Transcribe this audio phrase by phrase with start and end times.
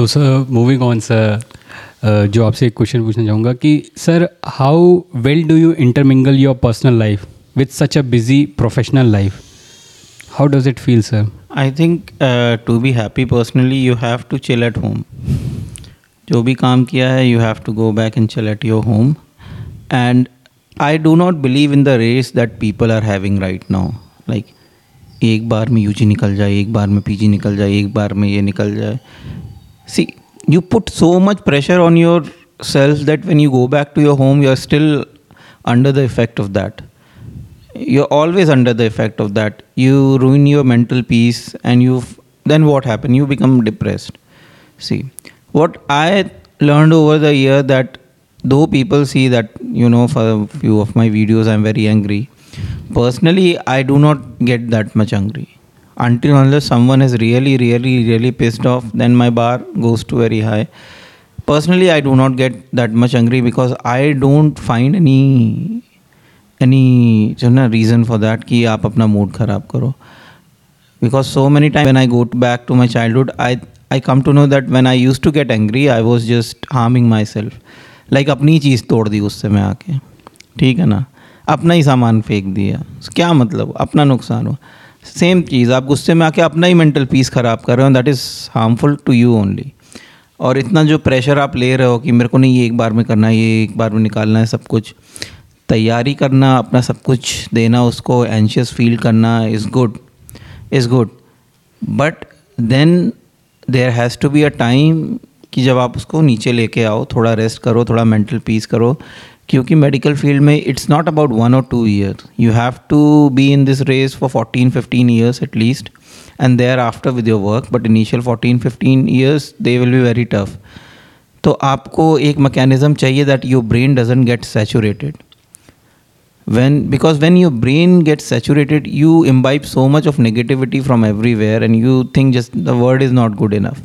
[0.00, 5.42] तो sir moving on sir जो आपसे एक क्वेश्चन पूछना चाहूँगा कि sir how well
[5.48, 7.26] do you intermingle your personal life
[7.56, 9.40] with such a busy professional life
[10.38, 12.10] how does it feel sir I think
[12.66, 15.02] to be happy personally you have to chill at home
[16.28, 19.14] जो भी काम किया है you have to go back and chill at your home
[19.92, 20.26] and
[20.80, 23.90] I do not believe in the race that people are having right now
[24.30, 24.46] like
[25.22, 28.28] एक बार में UG निकल जाए, एक बार में पीजी निकल जाए, एक बार में
[28.28, 28.98] ये निकल जाए।
[29.94, 30.06] सी
[30.52, 34.42] you put so much pressure on yourself that when you go back to your home
[34.42, 35.04] you're still
[35.64, 36.82] under the effect of that.
[37.74, 39.62] You're always under the effect of that.
[39.74, 42.02] You ruin your mental peace and you
[42.44, 43.16] then what happened?
[43.16, 44.18] You become depressed.
[44.78, 45.10] See
[45.52, 46.30] what i
[46.60, 47.98] learned over the year that
[48.44, 52.28] though people see that you know for a few of my videos i'm very angry.
[52.94, 55.59] Personally i do not get that much angry
[56.06, 60.40] until unless someone is really really really pissed off then my bar goes to very
[60.48, 60.66] high
[61.50, 65.18] personally i do not get that much angry because i don't find any
[66.60, 66.84] any
[67.40, 69.92] जो ना reason for that कि आप अपना mood ख़राब करो
[71.02, 74.32] because so many times when I go back to my childhood I I come to
[74.32, 77.54] know that when I used to get angry I was just harming myself
[78.16, 79.98] like अपनी चीज़ तोड़ दी उससे मैं आके
[80.58, 81.04] ठीक है ना
[81.54, 82.82] अपना ही सामान फेंक दिया
[83.16, 84.56] क्या मतलब अपना नुकसान हुआ
[85.02, 88.08] सेम चीज़, आप गुस्से में आके अपना ही मेंटल पीस ख़राब कर रहे हो that
[88.08, 88.22] is
[88.54, 89.72] harmful to you only
[90.40, 92.92] और इतना जो प्रेशर आप ले रहे हो कि मेरे को नहीं, ये एक बार
[92.92, 94.94] में करना है, ये एक बार में निकालना है, सब कुछ,
[95.68, 99.98] तैयारी करना, अपना सब कुछ देना, उसको एंशियस फील करना is good
[100.72, 101.10] is good
[101.82, 102.24] but
[102.58, 103.12] then
[103.70, 105.18] there has to be a time
[105.52, 108.96] कि जब आप उसको नीचे लेके आओ, थोड़ा रेस्ट करो, थोड़ा मेंटल पीस करो
[109.50, 113.46] क्योंकि मेडिकल फ़ील्ड में इट्स नॉट अबाउट वन और two year you have to be
[113.52, 115.90] in this race for fourteen fifteen years at least
[116.40, 120.00] and they are after with your work but initial fourteen fifteen years they will भी
[120.00, 120.56] very tough
[121.44, 125.16] तो आपको एक mechanism चाहिए that your brain doesn't get saturated
[126.46, 131.64] when because when your brain get saturated you imbibe so much of negativity from everywhere
[131.64, 133.82] and you think just the word is not good enough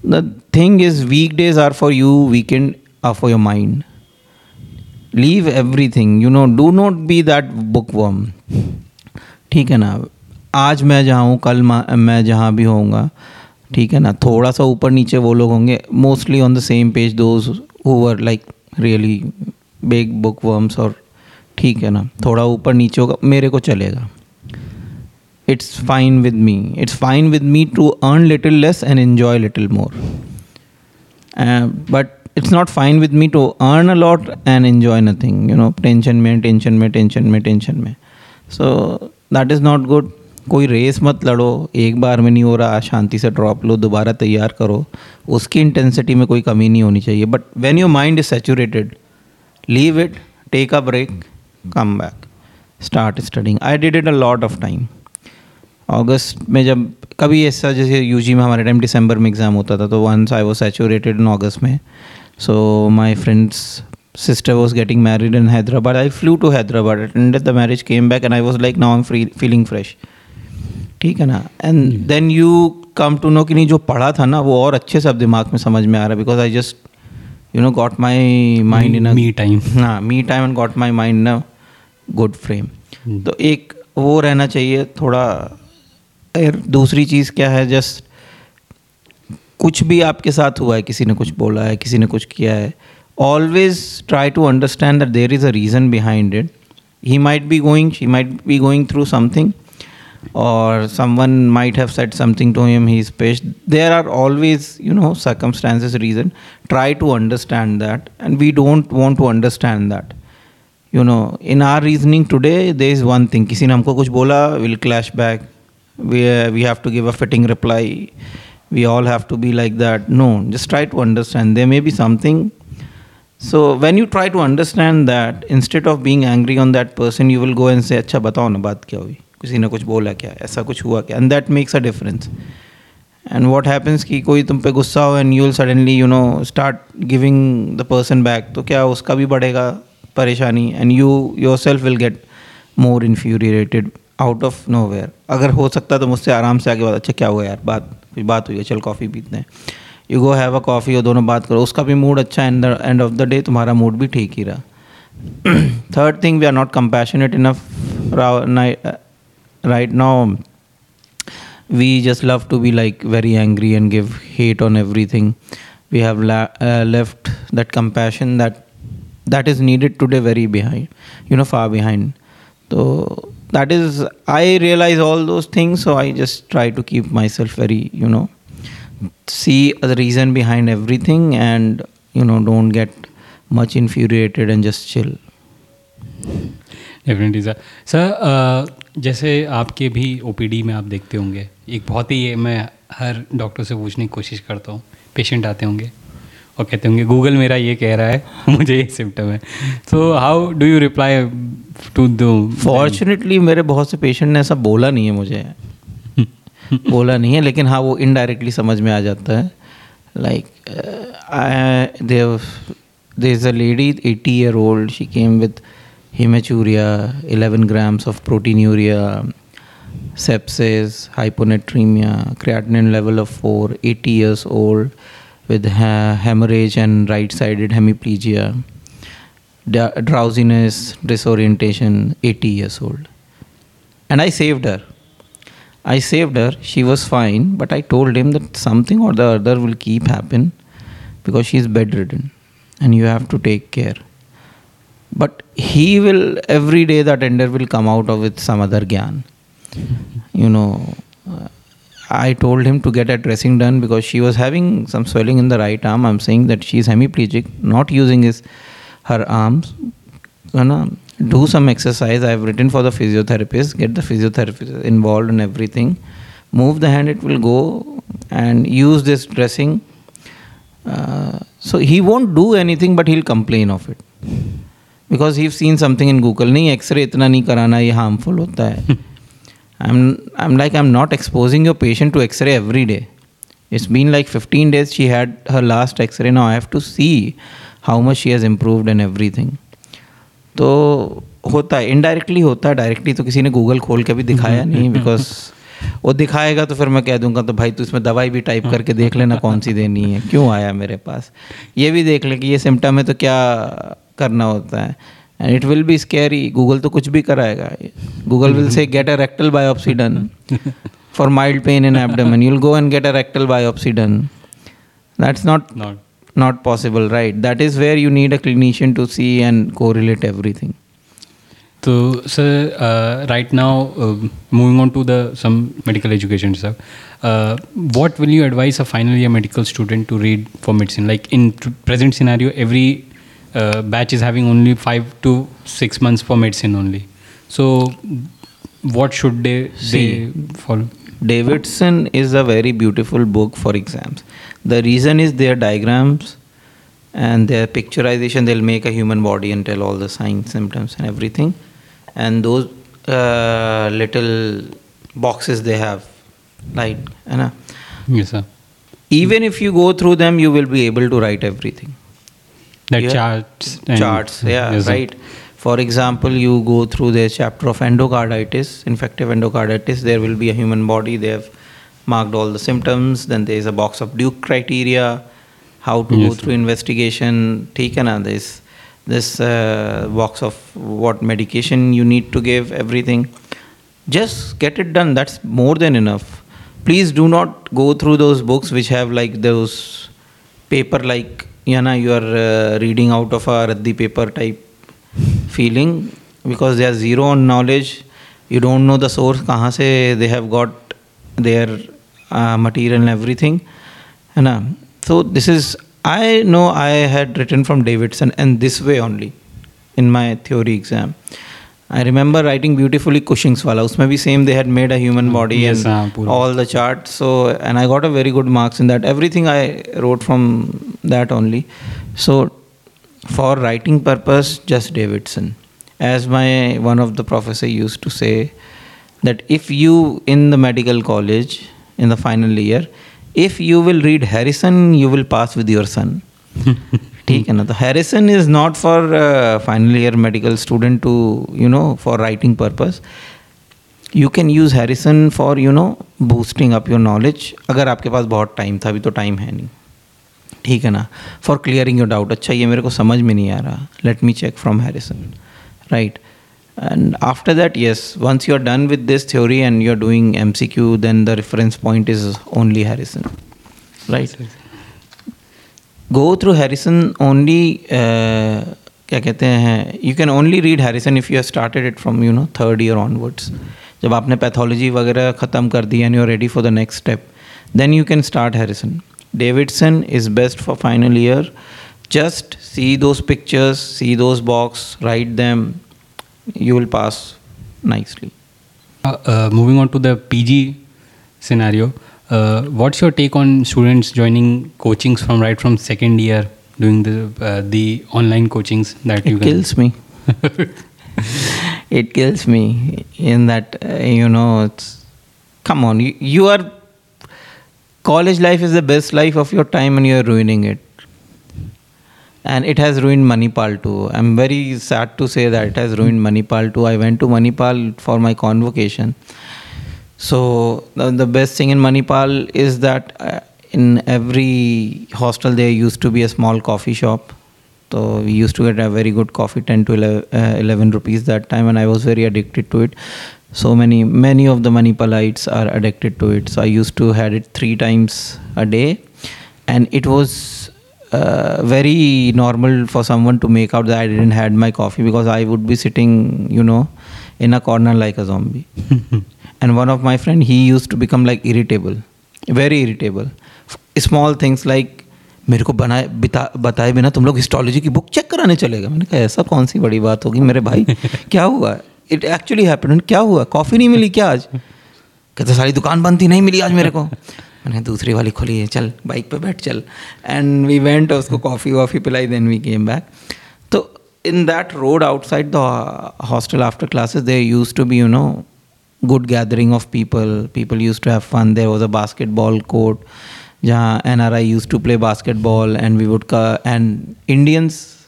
[0.00, 0.24] the
[0.56, 2.74] thing is week days are for you weekend
[3.04, 3.82] for your mind
[5.16, 8.26] leave every thing you know do not be that book worm
[9.52, 10.04] ठीक है ना?
[10.54, 13.08] आज मैं जहाँ हूँ, कल मैं जहाँ भी होऊँगा,
[13.74, 14.12] ठीक है ना?
[14.14, 17.48] थोड़ा सा ऊपर नीचे वो लोग होंगे mostly on the same page those
[17.86, 18.42] who are like
[18.78, 19.22] really
[19.84, 20.94] big book worms और
[21.58, 22.08] ठीक है ना?
[22.24, 24.08] थोड़ा ऊपर नीचे होगा, मेरे को चलेगा।
[25.48, 29.68] It's fine with me it's fine with me to earn little less and enjoy little
[29.68, 29.94] more
[31.90, 35.70] but it's not fine with me to earn a lot and enjoy nothing you know
[35.82, 37.94] tension में tension में tension में tension में
[38.50, 38.66] so
[39.32, 40.10] that is not good
[40.50, 44.12] कोई race मत लड़ो, एक बार में नहीं हो रहा, शांति से ड्रॉप लो, दोबारा
[44.12, 44.84] तैयार करो।
[45.28, 48.94] उसकी इंटेंसिटी में कोई कमी नहीं होनी चाहिए। But when your mind is saturated
[49.68, 50.14] leave it
[50.52, 51.10] take a break
[51.74, 52.26] come back
[52.80, 54.86] start studying I did it a lot of time
[55.90, 59.86] अगस्त में जब, कभी ऐसा जैसे UG में हमारे टाइम दिसंबर में एग्ज़ाम होता था
[59.88, 61.78] तो वंस आई वो सेचूरेटेड इन अगस्त में
[62.38, 63.82] So my friend's
[64.14, 65.96] sister was getting married in Hyderabad.
[65.96, 69.04] I flew to Hyderabad, attended the marriage, came back, and I was like, now I'm
[69.04, 69.96] free, feeling fresh.
[71.00, 72.50] ठीक है ना and then you
[72.96, 75.50] come to know कि नहीं जो पढ़ा था ना वो और अच्छे से अब दिमाग
[75.52, 76.76] में समझ में आ रहा है because I just
[77.56, 81.28] you know got my mind in me time हाँ me time and got my mind
[81.28, 81.42] in
[82.08, 82.66] good frame
[83.24, 85.26] तो एक वो रहना चाहिए थोड़ा
[86.78, 88.04] दूसरी चीज़ क्या है जस्ट
[89.66, 92.54] कुछ भी आपके साथ हुआ है, किसी ने कुछ बोला है, किसी ने कुछ किया
[92.54, 92.72] है
[93.18, 93.78] always
[94.08, 96.50] try to understand that there is a reason behind it
[97.02, 99.52] he might be going he might be going through something
[100.36, 104.94] और some one might have set something to him he space there are always you
[104.94, 106.30] know circumstances reason
[106.68, 110.14] try to understand that and we don't want to understand that
[110.92, 114.46] you know in our reasoning today there is one thing किसी ने हमको कुछ बोला
[114.48, 115.48] will clash back
[115.98, 118.08] we we have to give a fitting reply
[118.71, 120.09] we all have to be like that.
[120.09, 121.57] No, just try to understand.
[121.57, 122.51] There may be something.
[123.41, 127.39] So when you try to understand that, instead of being angry on that person, you
[127.39, 130.31] will go and say, अच्छा बताओ ना बात क्या हुई किसी ने कुछ बोला क्या
[130.45, 132.29] ऐसा कुछ हुआ क्या and that makes a difference
[133.25, 136.21] and what happens कि कोई तुम पे गुस्सा हो and you will suddenly you know
[136.47, 136.77] start
[137.13, 139.69] giving the person back तो क्या उसका भी बढ़ेगा
[140.17, 141.09] परेशानी and you
[141.57, 142.21] yourself will get
[142.79, 146.94] more infuriated out of nowhere अगर हो सकता है तो मुझसे आराम से आगे बात
[146.94, 147.58] अच्छा क्या हुआ यार?
[147.64, 148.62] बात कुछ बात हुई है?
[148.64, 149.44] चल कॉफ़ी पीते हैं।
[150.10, 153.02] You go have a coffee और दोनों बात करो। उसका भी मूड अच्छा and end
[153.02, 154.60] of the day तुम्हारा मूड भी ठीक ही रहा।
[155.96, 157.62] Third thing we are not compassionate enough
[159.64, 160.26] right now
[161.72, 165.32] we just love to be like very angry and give hate on every thing
[165.92, 168.56] we have left that compassion that
[169.28, 170.86] that is needed today very behind
[171.30, 172.10] you know फा behind
[172.70, 177.54] तो that is i realize all those things so i just try to keep myself
[177.62, 178.28] very you know
[179.28, 181.82] see the reason behind everything and
[182.14, 182.90] you know don't get
[183.60, 185.12] much infuriated and just chill
[187.06, 187.56] definitely sir
[187.86, 192.58] sir जैसे आपके भी OPD में आप देखते होंगे एक बहुत ही मैं
[192.92, 194.82] हर डॉक्टर से पूछने की कोशिश करता हूँ
[195.16, 195.90] पेशेंट आते होंगे
[196.58, 199.38] वो कहते होंगे गूगल मेरा ये कह रहा है मुझे ये सिम्टम है.
[199.90, 201.24] So how do you reply
[201.94, 202.30] to दो
[202.62, 205.44] फॉर्चुनेटली मेरे बहुत से पेशेंट ने ऐसा बोला नहीं है मुझे।
[206.90, 209.50] बोला नहीं है लेकिन हाँ वो इनडायरेक्टली समझ में आ जाता है।
[210.16, 210.46] Like
[212.02, 212.40] Dev
[213.20, 215.60] there is a lady eighty year old she came with
[216.18, 216.86] haematuria
[217.30, 218.20] eleven grams of
[218.58, 219.02] proteinuria
[220.18, 224.90] sepsis hyponatraemia creatinine level of four eighty years old
[225.48, 228.62] with ha- hemorrhage and right sided hemiplegia
[230.04, 233.08] drowsiness disorientation 80 years old.
[234.08, 234.82] And i saved her.
[235.84, 236.52] I saved her.
[236.60, 240.52] She was fine but i told him that something or the other will keep happen
[241.24, 242.30] because she's bedridden
[242.80, 243.96] and you have to take care.
[245.14, 249.22] But he will every day the attender will come out of with some other gyan.
[250.32, 250.94] You know
[251.30, 251.48] uh,
[252.10, 255.48] i told him to get a dressing done because she was having some swelling in
[255.48, 258.42] the right arm i'm saying that she's hemiplegic not using his
[259.04, 259.72] her arms
[260.52, 260.90] know,
[261.28, 265.96] do some exercise i've written for the physiotherapist get the physiotherapist involved in everything
[266.52, 269.80] move the hand it will go and use this dressing
[270.86, 273.98] uh, so he won't do anything but he'll complain of it
[275.08, 278.96] because he's seen something in google नहीं X ray इतना नहीं कराना ये harmful होता है
[279.80, 283.08] I'm I'm like I'm not exposing your patient to X-ray every day.
[283.70, 286.30] It's been like 15 days she had her last X-ray.
[286.30, 287.36] Now I have to see
[287.82, 289.56] how much she has improved and everything.
[290.54, 290.68] तो
[291.52, 294.88] होता है indirectly होता है directly तो किसी ने Google खोल के भी दिखाया नहीं
[294.92, 295.26] बिकॉज़
[296.04, 298.92] वो दिखाएगा तो फिर मैं कह दूँगा तो भाई तू इसमें दवाई भी टाइप करके
[299.00, 301.30] देख लेना कौन सी देनी है क्यों आया मेरे पास
[301.78, 303.36] ये भी देख ले कि ये सिम्टम है तो क्या
[304.18, 304.96] करना होता है
[305.41, 307.69] And it will be scary Google तो कुछ भी कराएगा
[308.27, 310.27] Google will say get a rectal biopsy done
[311.17, 314.19] for mild pain in abdomen you'll go and get a rectal biopsy done
[315.19, 315.97] that's not not
[316.35, 320.69] not possible right that is where you need a clinician to see and correlate everything
[321.83, 324.15] So, sir, uh, right now, uh,
[324.51, 326.75] moving on to the some medical education stuff,
[327.23, 331.07] uh, what will you advise a final year medical student to read for medicine?
[331.07, 333.04] Like in t- present scenario, every
[333.62, 335.32] uh, batch is having only five to
[335.64, 337.02] six months for medicine only.
[337.48, 337.66] So,
[338.98, 340.06] what should they See.
[340.30, 340.88] they follow?
[341.28, 344.22] davidson is a very beautiful book for exams
[344.72, 346.36] the reason is their diagrams
[347.14, 351.06] and their picturization they'll make a human body and tell all the signs symptoms and
[351.12, 351.54] everything
[352.24, 352.66] and those
[353.08, 354.30] uh, little
[355.28, 356.04] boxes they have
[356.74, 356.98] like
[357.30, 357.50] you know,
[358.06, 358.44] Yes, sir.
[359.08, 361.94] even if you go through them you will be able to write everything
[362.90, 363.10] That Yeah.
[363.10, 363.80] charts.
[364.00, 365.14] charts yeah Yes, right
[365.64, 370.56] for example you go through the chapter of endocarditis infective endocarditis there will be a
[370.60, 371.48] human body they have
[372.06, 375.22] marked all the symptoms then there is a box of duke criteria
[375.80, 378.60] how to Yes, go through investigation take another this
[379.06, 380.54] this uh, box of
[381.02, 383.28] what medication you need to give everything
[384.08, 386.42] just get it done that's more than enough
[386.84, 390.08] please do not go through those books which have like those
[390.70, 394.58] paper like know you are uh, reading out of a raddi paper type
[395.48, 396.12] feeling
[396.46, 398.04] because they are zero on knowledge.
[398.48, 400.94] You don't know the source kahan se they have got
[401.36, 401.78] their
[402.30, 403.60] uh, material and everything.
[404.38, 409.32] ना so this is i know i had written from davidson and this way only
[409.96, 411.14] in my theory exam
[411.88, 413.82] I remember writing beautifully Cushing's wala.
[413.82, 415.32] Usme bhi same they had made a human mm.
[415.32, 417.12] body yes, and ah, haan, all the charts.
[417.12, 419.04] So and I got a very good marks in that.
[419.04, 421.64] Everything I wrote from that only.
[422.16, 422.52] So
[423.28, 425.54] for writing purpose, just Davidson.
[426.00, 428.52] As my one of the professor used to say
[429.22, 432.86] that if you in the medical college in the final year,
[433.34, 436.22] if you will read Harrison, you will pass with your son.
[437.28, 437.64] ठीक है ना?
[437.64, 439.08] तो Harrison is not for
[439.66, 441.14] final year medical student to
[441.54, 443.00] you know for writing purpose
[444.16, 445.86] you can use Harrison for you know
[446.22, 449.68] boosting up your knowledge अगर आपके पास बहुत time था अभी तो टाइम है नहीं।
[450.64, 451.06] ठीक है ना?
[451.42, 454.32] फॉर क्लियरिंग योर डाउट अच्छा ये मेरे को समझ में नहीं आ रहा। Let me
[454.32, 455.32] check from Harrison
[455.92, 456.18] right
[456.78, 459.82] and after that yes And after that, yes, once you're done with this theory and
[459.82, 462.24] you're doing MCQ, then the reference point is
[462.60, 463.24] only Harrison.
[464.14, 464.34] Right?
[466.12, 467.14] Go through Harrison.
[467.18, 468.76] Uh,
[469.08, 472.46] क्या कहते हैं you can only read Harrison if you started it from you know
[472.60, 473.50] third year onwards
[474.02, 477.26] जब आपने pathology वगैरह ख़त्म कर दी and you are ready for the next step
[477.76, 479.00] then you can start Harrison
[479.36, 481.52] Davidson is best for final year
[482.08, 485.80] just see those pictures see those box write them.
[486.54, 487.36] You will pass
[487.82, 488.30] nicely.
[489.04, 490.76] Uh, uh, moving on to the PG
[491.40, 491.92] scenario,
[492.30, 497.30] uh, what's your take on students joining coachings from right from second year, doing the
[497.40, 499.92] uh, the online coachings that you it kills me
[501.90, 505.04] it kills me in that uh, you know it's
[505.64, 506.72] come on you, you are
[508.02, 510.78] college life is the best life of your time and you are ruining it
[512.44, 514.08] and it has ruined Manipal too.
[514.12, 516.86] I'm very sad to say that it has ruined Manipal too.
[516.86, 519.14] I went to Manipal for my convocation.
[520.18, 523.40] So the, the best thing in Manipal is that uh,
[523.72, 527.32] in every hostel there used to be a small coffee shop.
[527.92, 531.24] So we used to get a very good coffee, 10 to 11, uh, 11 rupees
[531.24, 532.94] that time, and I was very addicted to it.
[533.52, 536.48] So many, many of the Manipalites are addicted to it.
[536.48, 539.00] So I used to had it three times a day,
[539.68, 540.70] and it was
[541.12, 545.28] uh, very normal for someone to make out that I didn't had my coffee because
[545.28, 546.88] I would be sitting, you know,
[547.38, 548.66] in a corner like a zombie.
[549.66, 551.96] and one of my friend, he used to become like irritable,
[552.60, 553.30] very irritable.
[553.98, 555.02] Small things like
[555.50, 559.04] मेरे को बनाए बिता बताए बिना तुम लोग histology की book check कराने चलेगा मैंने
[559.04, 560.84] कहा ऐसा कौन सी बड़ी बात होगी मेरे भाई?
[561.30, 561.76] क्या हुआ?
[562.10, 563.44] इट एक्चुअली हैपन क्या हुआ?
[563.44, 564.48] कॉफ़ी नहीं मिली क्या आज?
[565.36, 567.04] कहते सारी दुकान बंद थी नहीं मिली आज मेरे को.
[567.04, 569.82] मैंने दूसरी वाली खोली है चल बाइक पे बैठ चल.
[570.26, 573.02] एंड वी वेंट उसको कॉफ़ी वॉफ़ी पिलाई देन वी केम बैक
[573.72, 573.94] तो
[574.26, 575.56] in that road outside the
[576.30, 578.44] hostel after classes there used to be you know
[579.06, 580.48] good gathering of people.
[580.48, 581.54] People used to have fun.
[581.54, 582.98] There was a basketball court.
[583.62, 588.06] Yeah, NRI used to play basketball, and we would and Indians,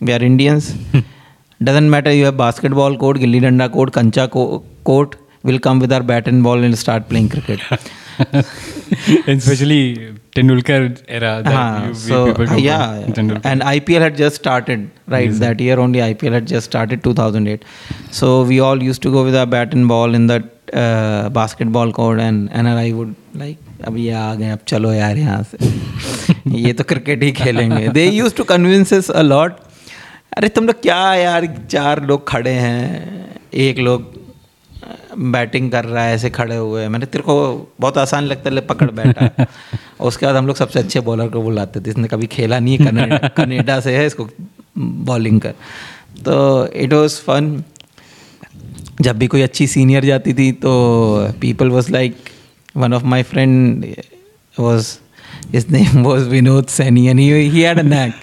[0.00, 0.74] we are Indians.
[1.62, 2.12] Doesn't matter.
[2.12, 5.16] You have basketball court, gilli danda court, kancha co- court.
[5.42, 7.60] We'll come with our bat and ball and start playing cricket.
[8.32, 11.42] and especially Tendulkar era.
[11.42, 12.92] That Haan, you, so people yeah,
[13.44, 15.78] and IPL had just started right that year.
[15.78, 17.64] Only IPL had just started 2008.
[18.10, 21.92] So we all used to go with our bat and ball in that uh, basketball
[21.92, 25.58] court, and NRI would like अब ये आ गए अब चलो यार यहाँ से
[26.58, 29.52] ये तो क्रिकेट ही खेलेंगे they used to convince a lot
[30.36, 34.18] अरे तुम लोग क्या यार चार लोग खड़े हैं एक लोग
[35.18, 37.34] बैटिंग कर रहा है ऐसे खड़े हुए मैंने तेरे को
[37.80, 39.46] बहुत आसान लगता है पकड़ बैठा
[40.00, 42.86] उसके बाद हम लोग सबसे अच्छे बॉलर को बुलाते थे। इसने कभी खेला नहीं है
[42.86, 44.28] कनेडा कनेडा से है इसको
[44.78, 45.54] बॉलिंग कर।
[46.24, 47.64] तो इट वॉज़ फन
[49.00, 50.72] जब भी कोई अच्छी सीनियर जाती थी तो
[51.40, 52.16] people was like
[52.76, 53.86] one of my friend
[54.58, 54.98] was
[55.52, 58.14] his name was Vinod Seni, and he, he had a knack.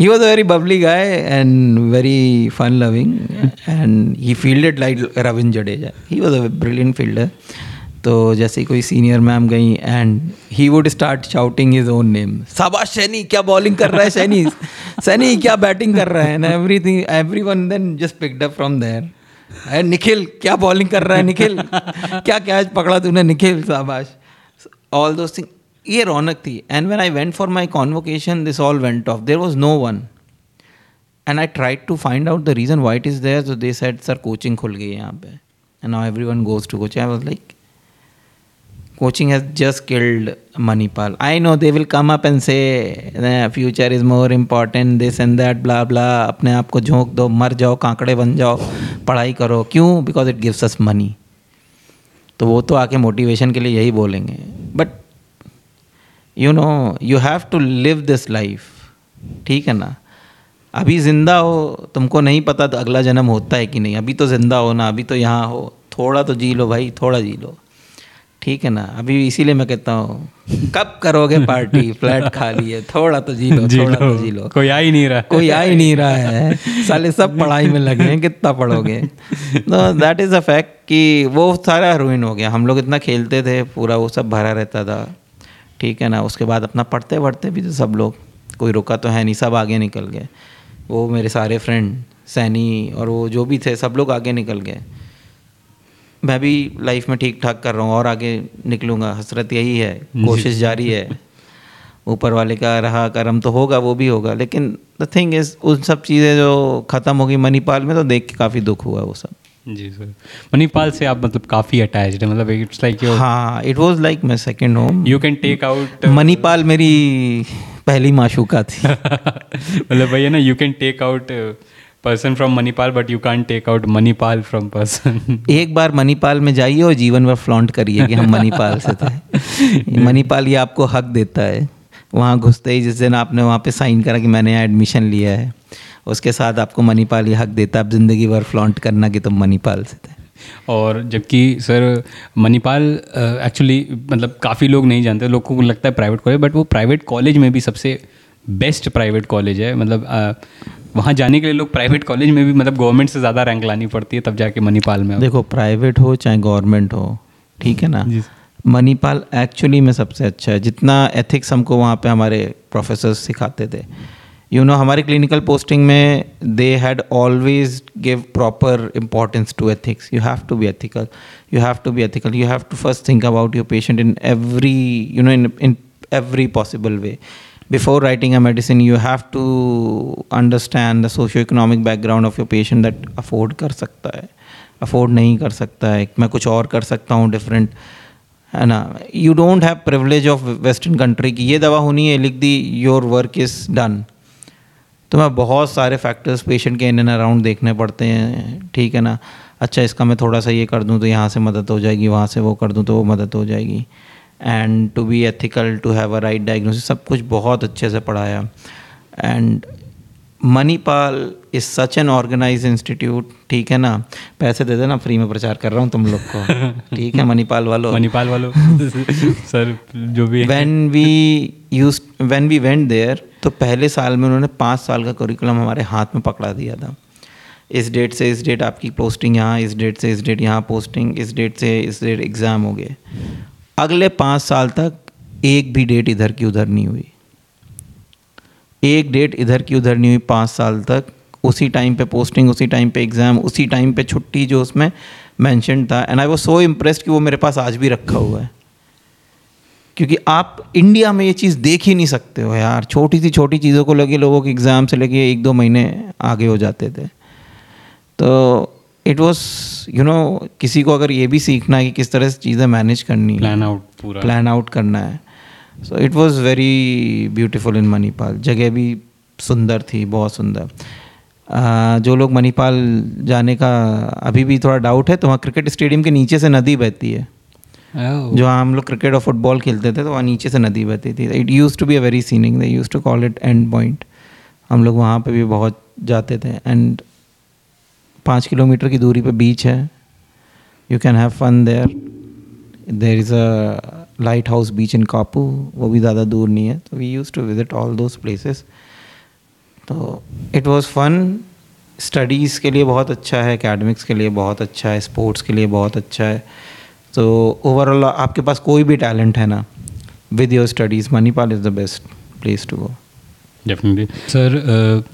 [0.00, 1.02] He was a very bubbly guy
[1.36, 3.10] and very fun loving,
[3.66, 5.92] and he fielded like Ravin Jadeja.
[6.08, 7.26] He was a brilliant fielder.
[8.04, 10.20] तो जैसे कोई senior ma'am गई and
[10.52, 14.44] he would start shouting his own name शाबाश सैनी क्या bowling कर रहा है सैनी
[15.04, 18.80] सैनी क्या बैटिंग कर रहा है ना everything every one then just picked up from
[18.80, 24.16] there Nikhil क्या बॉलिंग कर रहा है निखिल क्या कैच पकड़ा तूने निखिल शाबाश
[25.02, 25.46] ऑल दोस थिंग
[25.86, 26.56] ये रौनक थी.
[26.70, 30.02] And when I went for my convocation this all went off there was no one
[31.26, 34.18] and I tried to find out the reason why it is there so they said sir
[34.24, 37.52] coaching खुल गई यहाँ पे and now everyone goes to coaching I was like
[38.98, 40.30] coaching has just killed
[40.68, 41.14] Manipal.
[41.26, 45.62] I know they will come up and say future is more important, this and that,
[45.62, 46.26] blah blah.
[46.28, 48.56] अपने आप को झोंक दो मर जाओ कांकड़े बन जाओ
[49.06, 49.62] पढ़ाई करो.
[49.72, 50.04] क्यों?
[50.04, 51.14] Because it gives us money
[52.40, 54.36] तो वो तो आके मोटिवेशन के लिए यही बोलेंगे.
[54.76, 54.88] But
[56.40, 58.62] you know you have to live this life
[59.46, 59.94] ठीक है ना?
[60.74, 64.26] अभी ज़िंदा हो तुमको नहीं पता तो अगला जन्म होता है कि नहीं। अभी तो
[64.26, 67.56] ज़िंदा हो ना अभी तो यहाँ हो। थोड़ा तो जी लो भाई थोड़ा जी लो।
[68.42, 68.82] ठीक है ना?
[68.98, 70.28] अभी इसीलिए मैं कहता हूँ
[70.74, 74.30] कब करोगे पार्टी फ्लैट खाली है थोड़ा तो जी लो जी थोड़ा लो। तो जी
[74.30, 76.56] लो। कोई आ ही नहीं रहा। कोई आ ही नहीं रहा है।
[76.86, 79.00] साले सब पढ़ाई में लगे हैं कितना पढ़ोगे?
[79.56, 83.42] तो दैट इज़ अ फैक्ट कि वो सारा हीरोइन हो गया। हम लोग इतना खेलते
[83.42, 85.02] थे पूरा वो सब भरा रहता था।
[85.80, 86.22] ठीक है ना?
[86.22, 88.14] उसके बाद अपना पढ़ते पढ़ते भी तो सब लोग
[88.58, 90.28] कोई रुका तो है नहीं सब आगे निकल गए।
[90.88, 91.96] वो मेरे सारे फ्रेंड
[92.26, 94.80] सैनी और वो जो भी थे सब लोग आगे निकल गए।
[96.22, 98.32] मैं भी लाइफ में ठीक ठाक कर रहा हूँ और आगे
[98.66, 101.18] निकलूँगा। हसरत यही है कोशिश जारी है।
[102.08, 105.82] ऊपर वाले का रहा करम तो होगा वो भी होगा। लेकिन द थिंग इज़ उन
[105.82, 109.14] सब चीज़ें जो ख़त्म होगी गई मणिपाल में तो देख के काफ़ी दुख हुआ वो
[109.14, 109.28] सब।
[109.68, 110.14] जी सर
[110.54, 114.24] मणिपाल से आप मतलब काफ़ी अटैच्ड है मतलब इट्स लाइक योर हाँ it was like
[114.24, 117.44] my second home you can take out Manipal मेरी
[117.86, 121.26] पहली माशूका थी। मतलब भैया ना you can take out
[122.04, 126.54] person from Manipal but you can take out Manipal from person एक बार मणिपाल में
[126.54, 131.04] जाइए और जीवन भर फ्लॉन्ट करिए कि हम मणिपाल से थे। मणिपाल ये आपको हक
[131.04, 131.68] देता है।
[132.14, 135.30] वहाँ घुसते ही जिस दिन आपने वहाँ पे साइन करा कि मैंने यहाँ एडमिशन लिया
[135.30, 135.52] है।
[136.06, 139.38] उसके साथ आपको मणिपाल ये हक देता है आप ज़िंदगी भर फ्लॉन्ट करना कि तुम
[139.40, 140.18] मणिपाल से थे।
[140.68, 142.02] और जबकि सर
[142.38, 142.82] मणिपाल
[143.44, 147.02] एक्चुअली मतलब काफ़ी लोग नहीं जानते लोगों को लगता है प्राइवेट कॉलेज बट वो प्राइवेट
[147.04, 148.00] कॉलेज में भी सबसे
[148.44, 150.06] बेस्ट प्राइवेट कॉलेज है। मतलब
[150.96, 153.86] वहाँ जाने के लिए लोग प्राइवेट कॉलेज में भी मतलब गवर्नमेंट से ज़्यादा रैंक लानी
[153.88, 157.18] पड़ती है तब जाके मणिपाल में देखो प्राइवेट हो चाहे गवर्नमेंट हो
[157.58, 158.06] ठीक है ना?
[158.66, 162.42] मणिपाल एक्चुअली में सबसे अच्छा है। जितना एथिक्स हमको वहाँ पे हमारे
[162.72, 163.84] प्रोफेसर सिखाते थे
[164.52, 166.24] यू नो हमारे क्लिनिकल पोस्टिंग में
[166.56, 171.06] they had always give proper importance to ethics you have to be ethical
[171.54, 174.74] you have to be ethical you have to first think about your patient in every
[175.14, 175.76] you know in in
[176.12, 177.18] every possible way.
[177.70, 182.96] Before writing a medicine, you have to understand the socio-economic background of your patient that
[183.16, 184.28] afford कर सकता है
[184.84, 187.68] afford नहीं कर सकता है मैं कुछ और कर सकता हूँ different.
[188.52, 188.78] है ना
[189.14, 193.04] you don't have privilege of western country की ये दवा होनी है लिख दी योर
[193.04, 194.04] वर्क इज़ डन
[195.12, 199.00] तो मैं बहुत सारे फैक्टर्स पेशेंट के इन एंड अराउंड देखने पड़ते हैं, ठीक है
[199.00, 199.18] ना?
[199.60, 202.26] अच्छा इसका मैं थोड़ा सा ये कर दूँ तो यहाँ से मदद हो जाएगी, वहाँ
[202.26, 203.84] से वो कर दूँ तो वो मदद हो जाएगी।
[204.42, 208.48] And to be ethical to have a right diagnosis सब कुछ बहुत अच्छे से पढ़ाया।
[209.18, 209.66] And
[210.44, 214.04] Manipal is such an organize institute ठीक है ना?
[214.40, 217.64] पैसे दे देना फ्री में प्रचार कर रहा हूँ तुम लोग को। ठीक है मणिपाल
[217.64, 217.92] वालों?
[217.92, 218.52] मणिपाल वालों?
[219.46, 224.24] सर जो भी है। We use used we went went there तो पहले साल में
[224.24, 226.94] उन्होंने पाँच साल का करिकुलम हमारे हाथ में पकड़ा दिया था।
[227.70, 231.18] इस डेट से इस डेट आपकी पोस्टिंग यहाँ इस डेट से इस डेट यहाँ पोस्टिंग
[231.18, 232.96] इस डेट से इस डेट एग्ज़ाम हो गए।
[233.78, 234.92] अगले पाँच साल तक
[235.44, 237.12] एक भी डेट इधर की उधर नहीं हुई।
[238.82, 241.12] एक डेट इधर की उधर नहीं हुई पाँच साल तक।
[241.44, 244.90] उसी टाइम पे पोस्टिंग उसी टाइम पे एग्ज़ाम उसी टाइम पे छुट्टी जो उसमें
[245.40, 248.40] मैंशन था। And I was so impressed कि वो मेरे पास आज भी रखा हुआ
[248.40, 248.50] है।
[249.96, 253.58] क्योंकि आप इंडिया में ये चीज़ देख ही नहीं सकते हो यार। छोटी सी छोटी
[253.58, 255.82] चीज़ों को लगे लोगों के एग्ज़ाम से लेके एक दो महीने
[256.20, 257.06] आगे हो जाते थे।
[258.18, 258.28] तो
[259.06, 259.40] इट वॉज़
[259.90, 263.02] यू नो किसी को अगर ये भी सीखना है कि किस तरह से चीज़ें मैनेज
[263.02, 265.20] करनी है। प्लान आउट पूरा। प्लान आउट करना है।
[265.84, 268.96] So it was very beautiful in Manipal जगह भी
[269.38, 270.68] सुंदर थी बहुत सुंदर
[272.00, 276.10] जो लोग मणिपाल जाने का अभी भी थोड़ा डाउट है तो वहाँ क्रिकेट स्टेडियम के
[276.10, 277.26] नीचे से नदी बहती है
[277.96, 278.36] Oh.
[278.36, 281.24] जो हम लोग क्रिकेट और फुटबॉल खेलते थे तो वहाँ नीचे से नदी बहती थी
[281.40, 284.04] it use to be a very scenic they use to call it end point
[284.70, 287.02] हम लोग वहाँ पे भी बहुत जाते थे एंड
[288.26, 289.90] पाँच किलोमीटर की दूरी पे बीच है.
[290.92, 291.86] You can have fun there
[292.92, 293.99] there is a
[294.48, 295.40] lighthouse beach in Kapu
[295.74, 298.64] वो भी ज़्यादा दूर नहीं है तो we use to visit all those places
[299.88, 300.22] तो
[300.54, 301.38] इट वॉज़ फन
[301.98, 305.66] स्टडीज़ के लिए बहुत अच्छा है एकेडमिक्स के लिए बहुत अच्छा है स्पोर्ट्स के लिए
[305.66, 306.42] बहुत अच्छा है.
[307.14, 309.64] तो ओवरऑल आपके पास कोई भी टैलेंट है ना
[310.32, 312.02] with your studies Manipal is the best
[312.42, 312.90] place to go
[313.68, 315.04] definitely sir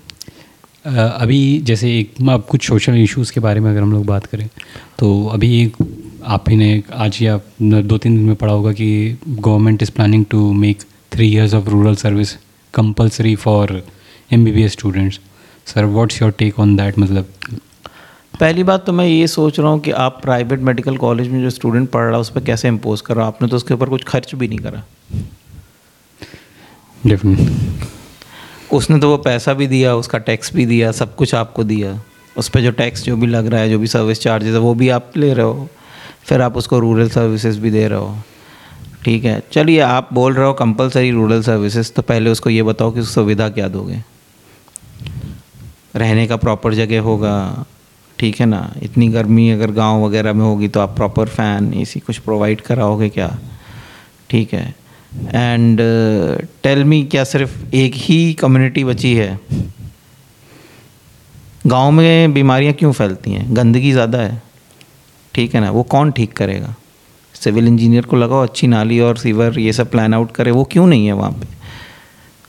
[0.87, 4.49] अभी जैसे एक अब कुछ सोशल इश्यूज़ के बारे में अगर हम लोग बात करें
[4.99, 5.77] तो अभी एक
[6.27, 8.87] आप ही ने आज या दो तीन दिन में पढ़ा होगा कि
[9.27, 12.33] government is planning to make three years of rural service
[12.75, 13.83] compulsory for
[14.33, 15.21] M B B S students
[15.67, 17.29] sir what's your take on that मतलब?
[18.41, 21.51] पहली बात तो मैं ये सोच रहा हूँ कि आप प्राइवेट मेडिकल कॉलेज में जो
[21.51, 23.33] स्टूडेंट पढ़ रहा है उस पर कैसे इम्पोज कर रहा हो?
[23.33, 24.83] आपने तो उसके ऊपर कुछ खर्च भी नहीं करा।
[27.07, 27.57] डेफिनेटली
[28.73, 32.01] उसने तो वो पैसा भी दिया उसका टैक्स भी दिया सब कुछ आपको दिया।
[32.37, 34.75] उस पर जो टैक्स जो भी लग रहा है जो भी सर्विस चार्जेस है वो
[34.75, 35.69] भी आप ले रहे हो।
[36.27, 38.17] फिर आप उसको रूरल सर्विसेज़ भी दे रहे हो।
[39.05, 39.43] ठीक है?
[39.53, 43.49] चलिए, आप बोल रहे हो कंपलसरी रूरल सर्विसेज़ तो पहले उसको ये बताओ कि सुविधा
[43.49, 44.03] क्या दोगे।
[45.97, 47.65] रहने का प्रॉपर जगह होगा,
[48.19, 48.73] ठीक है ना?
[48.83, 53.09] इतनी गर्मी अगर गाँव वगैरह में होगी तो आप प्रॉपर फ़ैन एसी कुछ प्रोवाइड कराओगे
[53.09, 53.29] क्या?
[54.31, 54.75] ठीक है?
[55.35, 55.81] एंड
[56.63, 59.39] टेल मी क्या सिर्फ़ एक ही कम्युनिटी बची है?
[61.67, 63.57] गाँव में बीमारियाँ क्यों फैलती हैं?
[63.57, 64.43] गंदगी ज़्यादा है।
[65.37, 65.71] ठीक है ना?
[65.71, 66.75] वो कौन ठीक करेगा?
[67.35, 70.87] सिविल इंजीनियर को लगाओ अच्छी नाली और सीवर ये सब प्लान आउट करे वो क्यों
[70.87, 71.47] नहीं है वहाँ पे?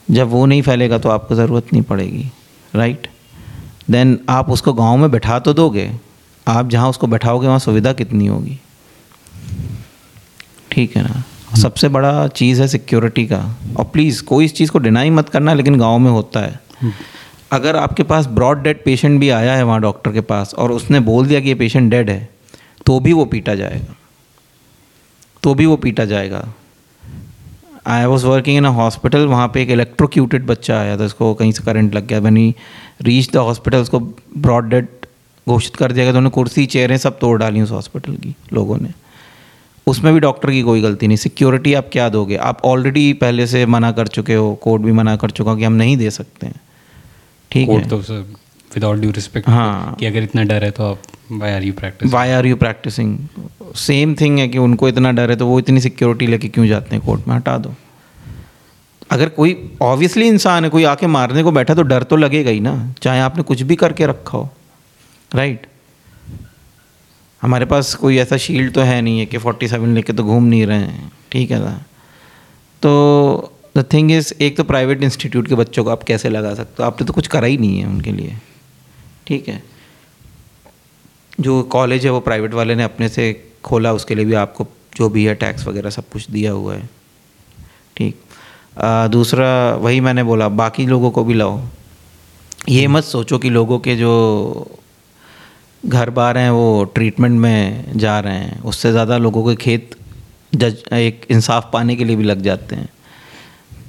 [0.10, 2.26] जब वो नहीं फैलेगा तो आपको ज़रूरत नहीं पड़ेगी
[2.76, 3.08] राइट
[3.91, 5.91] देन आप उसको गाँव में बैठा तो दोगे।
[6.47, 8.60] आप जहाँ उसको बैठाओगे वहाँ सुविधा कितनी होगी?
[10.71, 11.23] ठीक है ना?
[11.62, 13.39] सबसे बड़ा चीज़ है सिक्योरिटी का।
[13.78, 16.60] और प्लीज़ कोई इस चीज़ को डिनाई मत करना लेकिन गाँव में होता है।
[17.52, 21.00] अगर आपके पास ब्रॉड डेड पेशेंट भी आया है वहाँ डॉक्टर के पास और उसने
[21.00, 22.37] बोल दिया कि ये पेशेंट डेड है
[22.88, 23.95] तो भी वो पीटा जाएगा।
[25.43, 26.54] तो भी वो पीटा जाएगा।
[27.88, 31.52] I was working in a hospital वहाँ पे एक इलेक्ट्रोक्यूटेड बच्चा आया था उसको कहीं
[31.52, 32.54] से करंट लग गया मैंने
[33.02, 34.00] रीच द हॉस्पिटल उसको
[34.38, 34.88] ब्रॉड डेड
[35.47, 38.78] घोषित कर दिया गया तो उन्होंने कुर्सी चेयरें सब तोड़ डाली उस हॉस्पिटल की लोगों
[38.78, 38.89] ने।
[39.88, 42.36] उसमें भी डॉक्टर की कोई गलती नहीं। सिक्योरिटी आप क्या दोगे?
[42.36, 45.73] आप ऑलरेडी पहले से मना कर चुके हो कोर्ट भी मना कर चुका कि हम
[45.73, 46.60] नहीं दे सकते हैं।
[47.52, 47.88] ठीक है?
[47.88, 48.02] तो
[48.67, 51.01] sir with all due respect हाँ। कि अगर इतना डर है तो आप
[51.32, 53.17] why are you practice why are you practicing
[53.75, 56.95] same thing है कि उनको इतना डर है तो वो इतनी सिक्योरिटी लेके क्यों जाते
[56.95, 57.36] हैं कोर्ट में?
[57.36, 57.73] हटा दो।
[59.12, 62.60] अगर कोई ऑब्वियसली इंसान है कोई आके मारने को बैठा तो डर तो लगेगा ही
[62.60, 64.49] ना। चाहे आपने कुछ भी करके रखा हो।
[65.36, 65.67] राइट
[67.41, 70.65] हमारे पास कोई ऐसा शील्ड तो है नहीं है कि 47 लेके तो घूम नहीं
[70.65, 71.84] रहे हैं। ठीक है ना?
[72.82, 76.84] तो द थिंग इज़ एक तो प्राइवेट इंस्टीट्यूट के बच्चों को आप कैसे लगा सकते
[76.84, 76.88] हो?
[76.88, 78.38] आपने तो कुछ करा ही नहीं है उनके लिए।
[79.27, 79.63] ठीक है।
[81.39, 85.09] जो कॉलेज है वो प्राइवेट वाले ने अपने से खोला उसके लिए भी आपको जो
[85.09, 86.89] भी है टैक्स वगैरह सब कुछ दिया हुआ है।
[87.97, 88.19] ठीक।
[88.79, 91.61] आ, दूसरा वही मैंने बोला बाकी लोगों को भी लाओ।
[92.69, 94.77] ये मत सोचो कि लोगों के जो
[95.85, 99.95] घर बार हैं वो ट्रीटमेंट में जा रहे हैं। उससे ज़्यादा लोगों के खेत
[100.55, 102.89] जज एक इंसाफ पाने के लिए भी लग जाते हैं।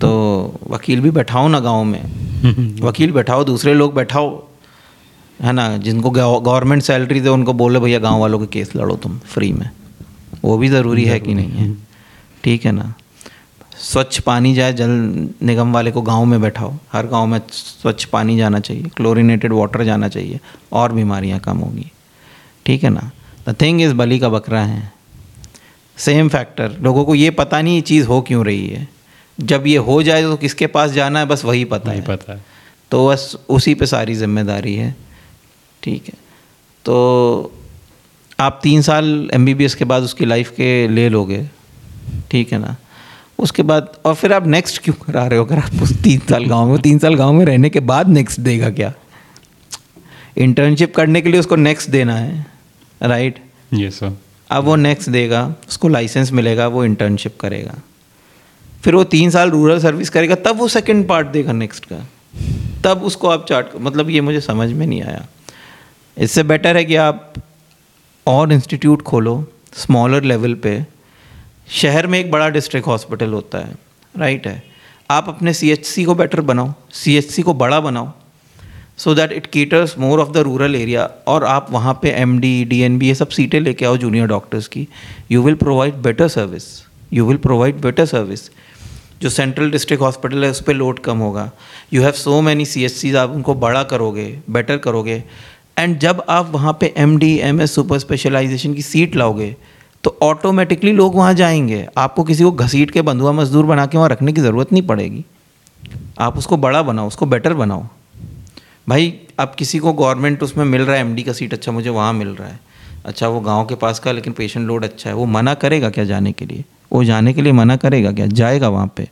[0.01, 0.11] तो
[0.71, 4.48] वकील भी बैठाओ ना गाँव में। वकील बैठाओ दूसरे लोग बैठाओ।
[5.41, 9.19] है ना जिनको गवर्नमेंट सैलरी दे उनको बोले भैया गाँव वालों के केस लड़ो तुम
[9.19, 9.71] फ्री में।
[10.45, 11.77] वो भी ज़रूरी है कि नहीं है।
[12.45, 12.95] ठीक है ना?
[13.81, 14.91] स्वच्छ पानी जाए जल
[15.43, 19.85] निगम वाले को गाँव में बैठाओ। हर गाँव में स्वच्छ पानी जाना चाहिए क्लोरीनेटेड वाटर
[19.85, 20.41] जाना चाहिए
[20.73, 21.91] और बीमारियाँ कम होगी।
[22.67, 23.11] ठीक है ना?
[23.49, 24.93] द थिंग इज़ बली का बकरा है।
[25.97, 28.89] सेम फैक्टर लोगों को ये पता नहीं ये चीज़ हो क्यों रही है।
[29.39, 31.27] जब ये हो जाए तो किसके पास जाना है?
[31.27, 32.45] बस वही पता नहीं है। पता है।
[32.91, 34.97] तो बस उसी पे सारी ज़िम्मेदारी है।
[35.83, 36.15] ठीक है।
[36.85, 37.53] तो
[38.41, 41.47] आप तीन साल एमबीबीएस के बाद उसकी लाइफ के ले लोगे
[42.31, 42.77] ठीक है ना?
[43.39, 45.45] उसके बाद और फिर आप नेक्स्ट क्यों करा रहे हो?
[45.45, 48.41] अगर आप उस तीन साल गाँव में तीन साल गाँव में रहने के बाद नेक्स्ट
[48.41, 48.93] देगा क्या?
[50.37, 52.47] इंटर्नशिप करने के लिए उसको नेक्स्ट देना है
[53.03, 53.43] राइट
[53.75, 54.17] ये सर
[54.51, 57.75] अब वो नेक्स्ट देगा उसको लाइसेंस मिलेगा वो इंटर्नशिप करेगा।
[58.83, 61.97] फिर वो तीन साल रूरल सर्विस करेगा तब वो सेकंड पार्ट देगा नेक्स्ट का।
[62.85, 65.27] तब उसको आप चार्ट मतलब ये मुझे समझ में नहीं आया।
[66.19, 67.35] इससे बेटर है कि आप
[68.27, 70.85] और इंस्टीट्यूट खोलो स्मॉलर लेवल पे।
[71.73, 73.75] शहर में एक बड़ा डिस्ट्रिक्ट हॉस्पिटल होता है
[74.15, 74.63] राइट है।
[75.11, 78.13] आप अपने सीएचसी को बेटर बनाओ सीएचसी को बड़ा बनाओ
[78.99, 82.65] so that it caters more of the rural area और आप वहाँ पे M D
[82.65, 84.87] D N B ये सब सीटें लेके आओ जूनियर डॉक्टर्स की।
[85.31, 86.65] You will provide better service
[87.13, 88.51] you will provide better service
[89.23, 91.51] जो सेंट्रल डिस्ट्रिक्ट हॉस्पिटल है, उस पर लोड कम होगा।
[91.93, 95.23] You have so many C H Cs आप उनको बड़ा करोगे बेटर करोगे।
[95.79, 99.57] एंड जब आप वहाँ पे M D M S super specialization की सीट लाओगे
[100.05, 104.09] तो ऑटोमेटिकली लोग वहाँ जाएँगे। आपको किसी को घसीट के बंधुआ मजदूर बना के वहाँ
[104.09, 105.25] रखने की ज़रूरत नहीं पड़ेगी।
[106.19, 107.87] आप उसको बड़ा बनाओ, उसको बेटर बनाओ।
[108.89, 112.13] भाई, अब किसी को गवर्नमेंट उसमें मिल रहा है एमडी का सीट अच्छा मुझे वहाँ
[112.13, 112.61] मिल रहा है।
[113.05, 116.05] अच्छा वो गाँव के पास का, लेकिन पेशेंट लोड अच्छा है, वो मना करेगा क्या
[116.05, 116.65] जाने के लिए?
[116.93, 118.27] वो जाने के लिए मना करेगा क्या?
[118.27, 119.05] जाएगा वहाँ पे।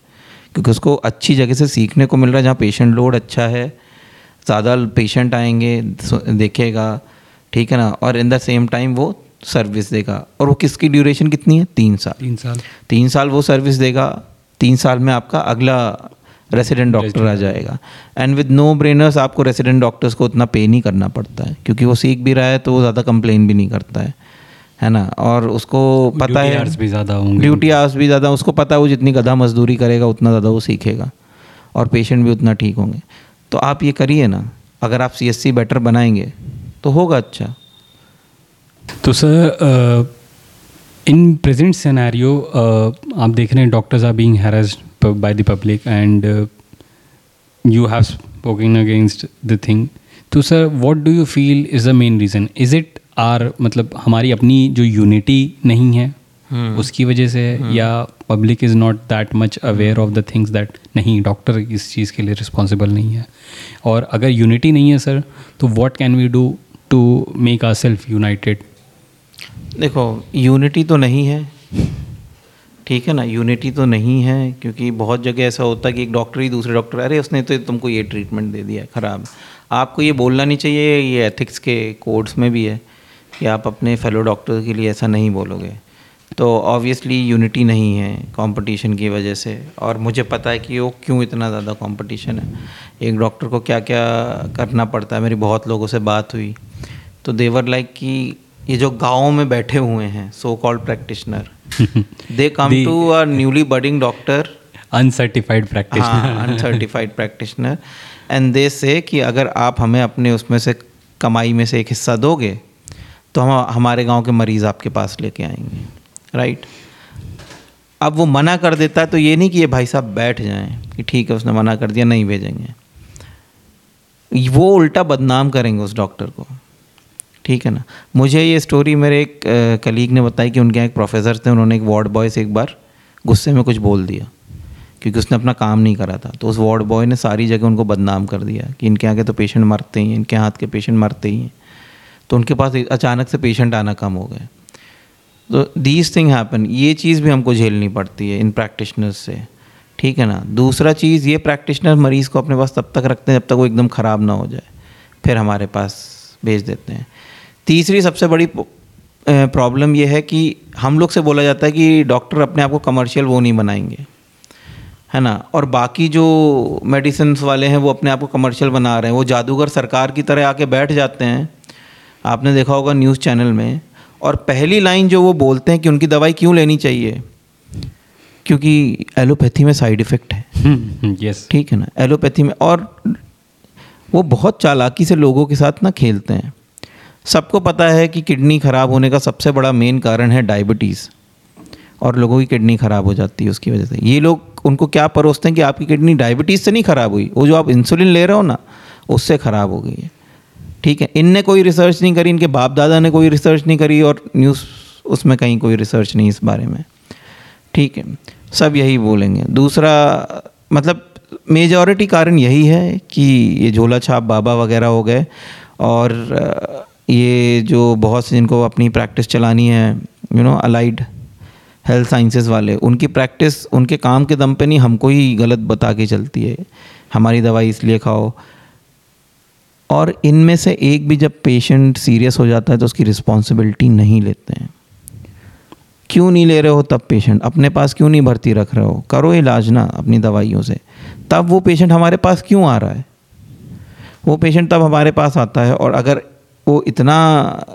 [0.55, 3.79] क्योंकि उसको अच्छी जगह से सीखने को मिल रहा है, जहाँ पेशेंट लोड अच्छा है
[4.47, 5.81] ज़्यादा पेशेंट आएँगे
[6.33, 6.89] देखेगा
[7.53, 7.89] ठीक है ना?
[7.93, 11.65] और इन द सेम टाइम वो सर्विस देगा। और वो किसकी ड्यूरेशन कितनी है?
[11.77, 14.09] तीन साल। तीन साल। तीन साल वो सर्विस देगा
[14.61, 15.77] तीन साल में आपका अगला
[16.51, 17.79] रेसिडेंट डॉक्टर आ जाएगा।
[18.19, 21.85] एंड विद नो ब्रेनर्स आपको रेसिडेंट डॉक्टर्स को उतना पे नहीं करना पड़ता है क्योंकि
[21.85, 24.15] वो सीख भी रहा है तो वो ज़्यादा कंप्लेन भी नहीं करता है
[24.83, 25.05] है ना?
[25.19, 28.89] और उसको पता है भी ज़्यादा होंगे। ड्यूटी आवर्स भी ज़्यादा उसको पता है वो
[28.89, 31.11] जितनी गधा मजदूरी करेगा उतना ज़्यादा वो सीखेगा।
[31.75, 33.01] और पेशेंट भी उतना ठीक होंगे।
[33.53, 34.51] तो आप ये करिए ना,
[34.83, 36.33] अगर आप सी एस सी बेटर बनाएँगे
[36.85, 37.55] तो होगा अच्छा।
[39.05, 40.15] तो सर
[41.07, 42.39] इन प्रेजेंट सिनेरियो
[43.17, 46.25] आप देख रहे हैं doctors are being harassed by the public and
[47.65, 49.87] you have spoken against the thing
[50.33, 54.31] तो sir what do you feel is the main reason is it or मतलब हमारी
[54.31, 56.15] अपनी जो यूनिटी नहीं है
[56.79, 57.89] उसकी वजह से या
[58.29, 62.23] public is not that much aware of the things that नहीं डॉक्टर इस चीज़ के
[62.23, 63.27] लिए रिस्पॉन्सिबल नहीं है।
[63.85, 65.23] और अगर यूनिटी नहीं है सर
[65.61, 66.57] तो what can we do
[66.91, 67.03] to
[67.37, 68.59] make our self united
[69.79, 71.45] देखो यूनिटी तो नहीं है।
[72.87, 73.23] ठीक है ना?
[73.23, 76.75] यूनिटी तो नहीं है क्योंकि बहुत जगह ऐसा होता है कि एक डॉक्टर ही दूसरे
[76.75, 79.25] डॉक्टर अरे उसने तो तुमको ये ट्रीटमेंट दे दिया ख़राब।
[79.73, 82.81] आपको ये बोलना नहीं चाहिए ये एथिक्स के कोड्स में भी है
[83.39, 85.73] कि आप अपने फेलो डॉक्टर के लिए ऐसा नहीं बोलोगे।
[86.39, 90.89] तो ऑब्वियसली यूनिटी नहीं है कंपटीशन की वजह से। और मुझे पता है कि वो
[91.05, 92.59] क्यों इतना ज़्यादा कंपटीशन है।
[93.03, 94.03] एक डॉक्टर को क्या क्या
[94.57, 96.55] करना पड़ता है मेरी बहुत लोगों से बात हुई।
[97.25, 98.37] तो देवर लाइक कि
[98.69, 101.51] ये जो गाँव में बैठे हुए हैं so called practitioner
[102.33, 104.49] they come to a newly budding doctor
[104.93, 107.79] uncertified practitioner uncertified practitioner
[108.31, 110.75] and they say कि अगर आप हमें अपने उसमें से
[111.21, 112.59] कमाई में से एक हिस्सा दोगे
[113.35, 115.85] तो हम हमारे गाँव के मरीज़ आपके पास लेके आएँगे।
[116.37, 116.67] राइट
[118.01, 120.83] अब वो मना कर देता है तो ये नहीं कि ये भाई साहब बैठ जाएँ
[120.97, 122.75] कि ठीक है, उसने मना कर दिया, नहीं भेजेंगे।
[124.51, 126.47] वो उल्टा बदनाम करेंगे उस डॉक्टर को।
[127.45, 127.83] ठीक है ना?
[128.17, 129.41] मुझे ये स्टोरी मेरे एक
[129.85, 132.53] कलीग ने बताई कि उनके यहाँ एक प्रोफेसर थे, उन्होंने एक वार्ड बॉय से एक
[132.55, 132.77] बार
[133.25, 134.27] गुस्से में कुछ बोल दिया,
[135.03, 137.85] क्योंकि उसने अपना काम नहीं करा था। तो उस वार्ड बॉय ने सारी जगह उनको
[137.85, 140.99] बदनाम कर दिया कि इनके आगे तो पेशेंट मरते ही हैं, इनके हाथ के पेशेंट
[140.99, 141.53] मरते ही हैं।
[142.31, 144.47] तो उनके पास अचानक से पेशेंट आना कम हो गए
[145.51, 149.37] तो दीज थिंग हैपन ये चीज़ भी हमको झेलनी पड़ती है इन प्रैक्टिशनर्स से,
[149.99, 150.43] ठीक है ना?
[150.47, 153.67] दूसरा चीज़ ये प्रैक्टिशनर मरीज़ को अपने पास तब तक रखते हैं जब तक वो
[153.67, 154.63] एकदम ख़राब ना हो जाए,
[155.25, 155.95] फिर हमारे पास
[156.43, 157.07] भेज देते हैं।
[157.67, 158.49] तीसरी सबसे बड़ी
[159.27, 162.79] प्रॉब्लम ये है कि हम लोग से बोला जाता है कि डॉक्टर अपने आप को
[162.81, 164.05] कमर्शियल वो नहीं बनाएँगे,
[165.15, 165.43] है ना?
[165.55, 169.25] और बाकी जो मेडिसिन वाले हैं वो अपने आप को कमर्शियल बना रहे हैं, वो
[169.25, 171.49] जादूगर सरकार की तरह आके बैठ जाते हैं।
[172.25, 173.81] आपने देखा होगा न्यूज़ चैनल में
[174.23, 177.23] और पहली लाइन जो वो बोलते हैं कि उनकी दवाई क्यों लेनी चाहिए?
[178.47, 181.15] क्योंकि एलोपैथी में साइड इफ़ेक्ट है। यस हम्म,
[181.51, 181.87] ठीक है ना?
[181.99, 183.03] एलोपैथी में और
[184.15, 186.53] वो बहुत चालाकी से लोगों के साथ ना खेलते हैं।
[187.25, 191.09] सबको पता है कि किडनी ख़राब होने का सबसे बड़ा मेन कारण है डायबिटीज़।
[192.03, 195.07] और लोगों की किडनी ख़राब हो जाती है उसकी वजह से। ये लोग उनको क्या
[195.09, 197.31] परोसते हैं कि आपकी किडनी डायबिटीज़ से नहीं ख़राब हुई?
[197.35, 198.59] वो जो आप इंसुलिन ले रहे हो ना
[199.09, 200.11] उससे ख़राब हो गई है।
[200.87, 204.01] ठीक है, इनने कोई रिसर्च नहीं करी, इनके बाप दादा ने कोई रिसर्च नहीं करी
[204.03, 204.61] और न्यूज़
[205.05, 206.85] उसमें कहीं कोई रिसर्च नहीं इस बारे में।
[207.75, 208.05] ठीक है,
[208.53, 209.95] सब यही बोलेंगे। दूसरा
[210.73, 211.03] मतलब
[211.51, 213.23] मेजॉरिटी कारण यही है कि
[213.63, 215.27] ये झोला छाप बाबा वगैरह हो गए
[215.81, 216.13] और
[217.11, 219.85] ये जो बहुत से जिनको अपनी प्रैक्टिस चलानी है
[220.35, 221.05] you know allied
[221.89, 225.93] health sciences वाले, उनकी प्रैक्टिस उनके काम के दम पे नहीं, हमको ही गलत बता
[225.93, 226.57] के चलती है।
[227.15, 228.33] हमारी दवाई इसलिए खाओ
[229.91, 234.21] और इनमें से एक भी जब पेशेंट सीरियस हो जाता है तो उसकी रिस्पॉन्सिबिलिटी नहीं
[234.23, 234.69] लेते हैं।
[236.11, 239.05] क्यों नहीं ले रहे हो तब पेशेंट अपने पास क्यों नहीं भर्ती रख रहे हो?
[239.11, 240.79] करो इलाज ना अपनी दवाइयों से।
[241.31, 243.05] तब वो पेशेंट हमारे पास क्यों आ रहा है?
[244.27, 246.23] वो पेशेंट तब हमारे पास आता है और अगर
[246.69, 247.17] वो इतना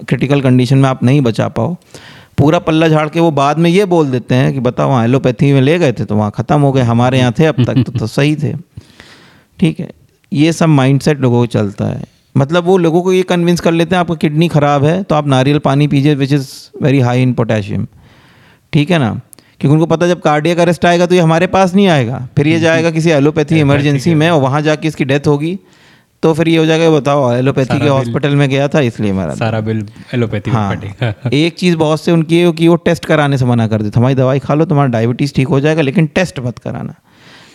[0.08, 1.76] क्रिटिकल कंडीशन में आप नहीं बचा पाओ
[2.38, 5.52] पूरा पल्ला झाड़ के वो बाद में ये बोल देते हैं कि बताओ वहाँ एलोपैथी
[5.54, 7.92] में ले गए थे तो वहाँ ख़त्म हो गए हमारे यहाँ थे अब तक तो,
[7.92, 8.54] तो सही थे।
[9.60, 9.92] ठीक है?
[10.32, 12.04] ये सब माइंडसेट लोगों को चलता है।
[12.36, 15.28] मतलब वो लोगों को ये कन्विंस कर लेते हैं आपका किडनी ख़राब है तो आप
[15.28, 16.48] नारियल पानी पीजिए which is
[16.84, 17.88] very high in potassium
[18.74, 19.10] ठीक है ना?
[19.60, 22.60] क्योंकि उनको पता जब कार्डियक अरेस्ट आएगा तो ये हमारे पास नहीं आएगा। फिर ये
[22.60, 25.58] जाएगा किसी एलोपैथी इमरजेंसी में और वहाँ जाके इसकी डेथ होगी।
[26.24, 29.60] तो फिर ये हो जाएगा बताओ एलोपैथी के हॉस्पिटल में गया था इसलिए मेरा सारा
[29.62, 30.76] बिल एलोपैथी हाँ।
[31.34, 34.16] एक चीज़ बहुत से उनकी है कि वो टेस्ट कराने से मना कर देते हमारी
[34.16, 36.96] दवाई खा लो तुम्हारा डायबिटीज़ ठीक हो जाएगा लेकिन टेस्ट मत कराना।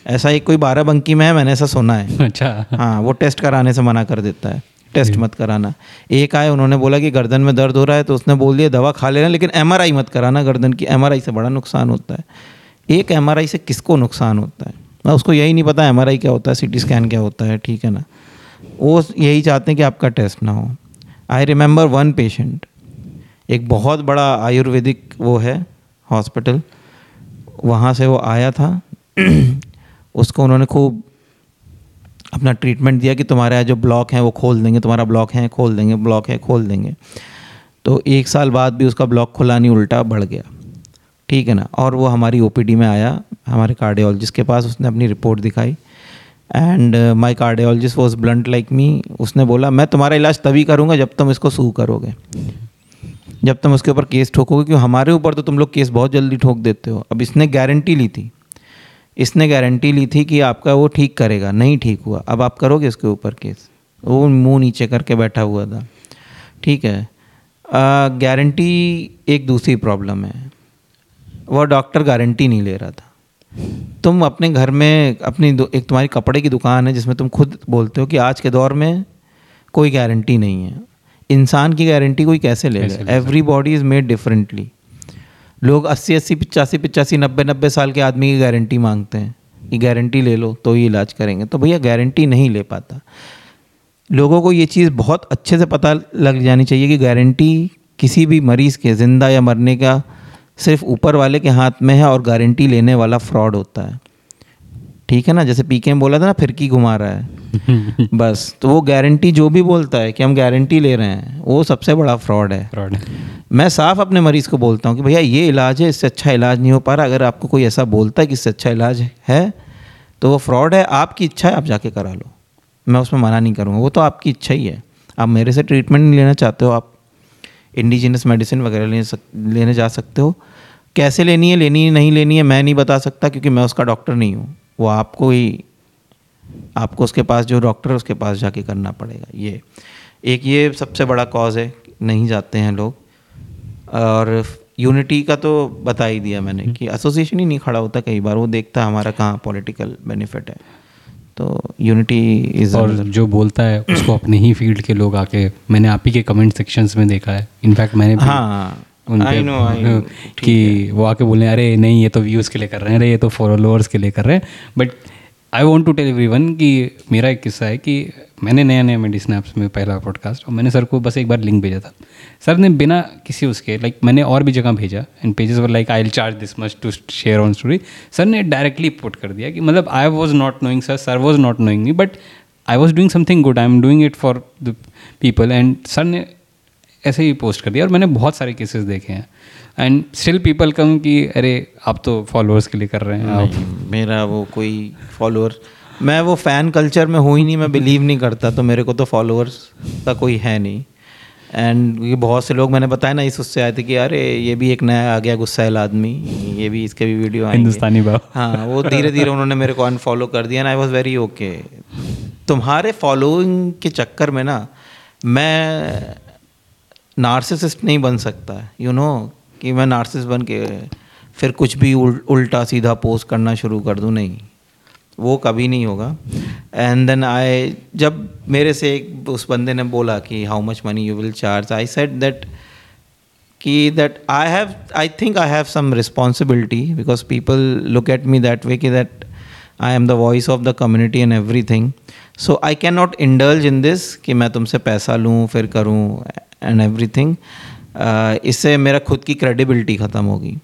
[0.06, 3.40] ऐसा एक कोई बारह बंकी में है मैंने ऐसा सुना है। अच्छा। हाँ वो टेस्ट
[3.40, 4.62] कराने से मना कर देता है।
[4.94, 5.74] टेस्ट मत कराना।
[6.10, 8.68] एक आए उन्होंने बोला कि गर्दन में दर्द हो रहा है तो उसने बोल दिया
[8.68, 12.24] दवा खा लेना लेकिन एमआरआई मत कराना गर्दन की एमआरआई से बड़ा नुकसान होता है।
[12.90, 14.74] एक एमआरआई से किसको नुकसान होता है?
[15.06, 17.84] ना उसको यही नहीं पता एम क्या होता है सी स्कैन क्या होता है ठीक
[17.84, 18.04] है ना?
[18.80, 20.76] वो यही चाहते हैं कि आपका टेस्ट ना हो।
[21.30, 22.66] आई रिमेंबर वन पेशेंट
[23.50, 25.66] एक बहुत बड़ा आयुर्वेदिक वो है
[26.10, 26.62] हॉस्पिटल
[27.64, 28.80] वहाँ से वो आया था।
[30.16, 31.02] उसको उन्होंने खूब
[32.34, 35.76] अपना ट्रीटमेंट दिया कि तुम्हारा जो ब्लॉक है वो खोल देंगे, तुम्हारा ब्लॉक है, खोल
[35.76, 36.94] देंगे ब्लॉक है, खोल देंगे।
[37.84, 40.42] तो एक साल बाद भी उसका ब्लॉक खुला नहीं, उल्टा बढ़ गया।
[41.28, 41.68] ठीक है ना?
[41.78, 45.76] और वो हमारी ओपीडी में आया, हमारे कार्डियोलॉजिस्ट के पास उसने अपनी रिपोर्ट दिखाई।
[46.56, 51.10] And my cardiologist was blunt like me उसने बोला, मैं तुम्हारा इलाज तभी करूँगा जब
[51.18, 52.14] तुम इसको सू करोगे।
[53.44, 56.36] जब तुम उसके ऊपर केस ठोकोगे, क्योंकि हमारे ऊपर तो तुम लोग केस बहुत जल्दी
[56.36, 58.30] ठोक देते हो। अब इसने गारंटी ली थी।
[59.16, 62.88] इसने गारंटी ली थी कि आपका वो ठीक करेगा नहीं ठीक हुआ। अब आप करोगे
[62.88, 63.68] इसके ऊपर केस?
[64.02, 65.86] वो मुँह नीचे करके बैठा हुआ था।
[66.62, 67.08] ठीक है।
[68.20, 68.68] गारंटी
[69.28, 70.50] एक दूसरी प्रॉब्लम है।
[71.48, 73.12] वह डॉक्टर गारंटी नहीं ले रहा था।
[74.04, 78.00] तुम अपने घर में अपनी एक तुम्हारी कपड़े की दुकान है जिसमें तुम खुद बोलते
[78.00, 79.04] हो कि आज के दौर में
[79.74, 80.80] कोई गारंटी नहीं है।
[81.30, 83.04] इंसान की गारंटी कोई कैसे ले ले?
[83.08, 84.70] Everybody is made differently
[85.66, 89.34] लोग अस्सी अस्सी पिचासी पिचासी, नब्बे नब्बे साल के आदमी की गारंटी मांगते हैं
[89.70, 93.00] कि गारंटी ले लो तो ही इलाज करेंगे। तो भैया गारंटी नहीं ले पाता।
[94.10, 97.50] लोगों को ये चीज़ बहुत अच्छे से पता लग जानी चाहिए कि गारंटी
[97.98, 100.02] किसी भी मरीज़ के, ज़िंदा या मरने का,
[100.58, 103.98] सिर्फ़ ऊपर वाले के हाथ में है और गारंटी लेने वाला फ्रॉड होता है।
[105.08, 105.44] ठीक है ना?
[105.44, 109.48] जैसे पीके में बोला था ना फिरकी घुमा रहा है। बस तो वो गारंटी जो
[109.48, 112.94] भी बोलता है कि हम गारंटी ले रहे हैं वो सबसे बड़ा फ्रॉड है। फ्रॉड
[112.94, 113.02] है।
[113.52, 116.60] मैं साफ़ अपने मरीज़ को बोलता हूँ कि भैया ये इलाज है इससे अच्छा इलाज
[116.60, 119.52] नहीं हो पा रहा। अगर आपको कोई ऐसा बोलता है कि इससे अच्छा इलाज है
[120.22, 122.30] तो वो फ्रॉड है। आपकी इच्छा है आप जाके करा लो।
[122.86, 124.82] मैं उसमें मना नहीं करूँगा। वो तो आपकी इच्छा ही है।
[125.18, 126.92] आप मेरे से ट्रीटमेंट नहीं लेना चाहते हो आप
[127.78, 130.34] इंडिजिनस मेडिसिन वगैरह लेने सक, लेने जा सकते हो।
[130.96, 133.84] कैसे लेनी है लेनी है नहीं लेनी है मैं नहीं बता सकता क्योंकि मैं उसका
[133.84, 135.64] डॉक्टर नहीं हूँ। वो आपको ही
[136.76, 139.60] आपको उसके पास जो डॉक्टर है उसके पास जाके करना पड़ेगा। ये
[140.24, 142.94] एक ये सबसे बड़ा कॉज है नहीं जाते हैं लोग।
[143.94, 144.44] और
[144.78, 145.52] यूनिटी का तो
[145.84, 148.86] बता ही दिया मैंने कि एसोसिएशन ही नहीं खड़ा होता कई बार। वो देखता है
[148.86, 150.56] हमारा कहाँ पॉलिटिकल बेनिफिट है।
[151.36, 152.20] तो यूनिटी
[152.54, 156.12] इज़ और जो बोलता है उसको अपने ही फ़ील्ड के लोग आके मैंने आप ही
[156.12, 160.10] के कमेंट सेक्शंस में देखा है। इनफैक्ट मैंने हाँ। उनके I know,
[160.44, 163.10] कि वो आके बोले अरे नहीं ये तो व्यूज़ के लिए कर रहे हैं अरे
[163.10, 164.42] ये तो फॉलोअर्स के लिए कर रहे हैं.
[164.78, 164.90] But
[165.54, 168.12] I want to tell everyone कि मेरा एक किस्सा है कि
[168.44, 171.40] मैंने नया नया मेडिसिन ऐप्स में पहला पॉडकास्ट और मैंने सर को बस एक बार
[171.40, 171.92] लिंक भेजा था।
[172.46, 175.90] सर ने बिना किसी उसके लाइक मैंने और भी जगह भेजा। And pages were like
[175.90, 177.80] I will charge this much to share on story
[178.12, 181.38] sir ने डायरेक्टली पुट कर दिया कि मतलब I was not knowing sir sir was
[181.38, 182.10] not knowing me but
[182.68, 184.74] I was doing something good I am doing it for the
[185.20, 186.24] people and sir ने
[187.06, 189.28] ऐसे ही post कर दिया और मैंने बहुत सारे केसेस देखे हैं।
[189.78, 191.54] एंड स्टिल पीपल कम कि अरे
[191.86, 194.74] आप तो फॉलोअर्स के लिए कर रहे हैं आप मेरा वो कोई
[195.18, 195.54] फॉलोअर
[196.02, 198.92] मैं वो फ़ैन कल्चर में हूँ ही नहीं मैं बिलीव नहीं करता तो मेरे को
[198.92, 199.58] तो फॉलोअर्स
[200.06, 200.84] का कोई है नहीं।
[201.54, 204.54] एंड ये बहुत से लोग मैंने बताया ना इस उससे आए थे कि अरे ये
[204.54, 206.12] भी एक नया आ गया गुस्सैल आदमी
[206.58, 209.82] ये भी इसके भी वीडियो आएँगे। हिंदुस्तानी बाब हाँ वो धीरे धीरे उन्होंने मेरे को
[209.82, 211.50] अनफॉलो कर दिया and I was very okay
[212.48, 214.66] तुम्हारे फॉलोइंग के चक्कर में ना
[215.24, 216.14] मैं
[217.18, 220.66] नार्सिसिस्ट नहीं बन सकता। है यू नो कि मैं नार्सिस बन के
[221.36, 224.38] फिर कुछ भी उल, उल्टा सीधा पोस्ट करना शुरू कर दूँ नहीं।
[225.18, 226.16] वो कभी नहीं होगा।
[226.74, 231.06] एंड देन आई जब मेरे से एक उस बंदे ने बोला कि how much money
[231.06, 232.44] you will charge I said that
[233.60, 238.40] कि that I have I think I have some responsibility because people look at me
[238.40, 239.24] that way कि that
[239.80, 241.90] I am the voice of the community and everything
[242.38, 246.24] so I can not indulge in this कि मैं तुमसे पैसा लूँ फिर करूँ
[246.62, 247.34] and every thing
[248.44, 250.56] इससे मेरा खुद की क्रेडिबिलिटी ख़त्म होगी।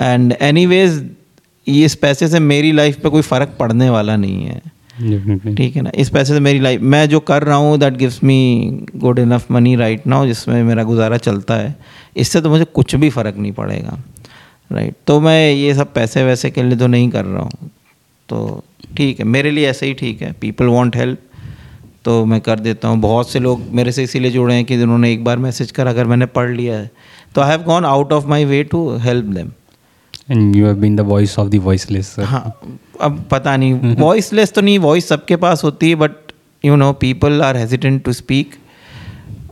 [0.00, 1.08] एंड एनी वेज
[1.66, 4.60] इस पैसे से मेरी लाइफ पे कोई फ़र्क पड़ने वाला नहीं है।
[5.56, 5.90] ठीक है ना?
[5.94, 8.38] इस पैसे से मेरी लाइफ मैं जो कर रहा हूँ that gives me
[8.96, 11.74] good enough money right now जिसमें मेरा गुजारा चलता है
[12.16, 13.98] इससे तो मुझे कुछ भी फ़र्क नहीं पड़ेगा।
[14.72, 15.06] Right right.
[15.06, 17.70] तो मैं ये सब पैसे वैसे के लिए तो नहीं कर रहा हूँ।
[18.28, 18.64] तो
[18.96, 21.20] ठीक है मेरे लिए ऐसे ही ठीक है। पीपल वॉन्ट हेल्प
[22.08, 25.12] तो मैं कर देता हूँ। बहुत से लोग मेरे से इसीलिए जुड़े हैं कि जिन्होंने
[25.12, 26.90] एक बार मैसेज करा अगर मैंने पढ़ लिया है।
[27.34, 29.50] तो I have gone out of my way to help them
[30.54, 32.08] you have been the voice of the voiceless.
[32.14, 32.24] Sir.
[32.24, 32.60] हाँ
[33.00, 36.32] अब पता नहीं। वॉइसलेस तो नहीं वॉइस सबके पास होती है but
[36.64, 38.54] you know people are hesitant to speak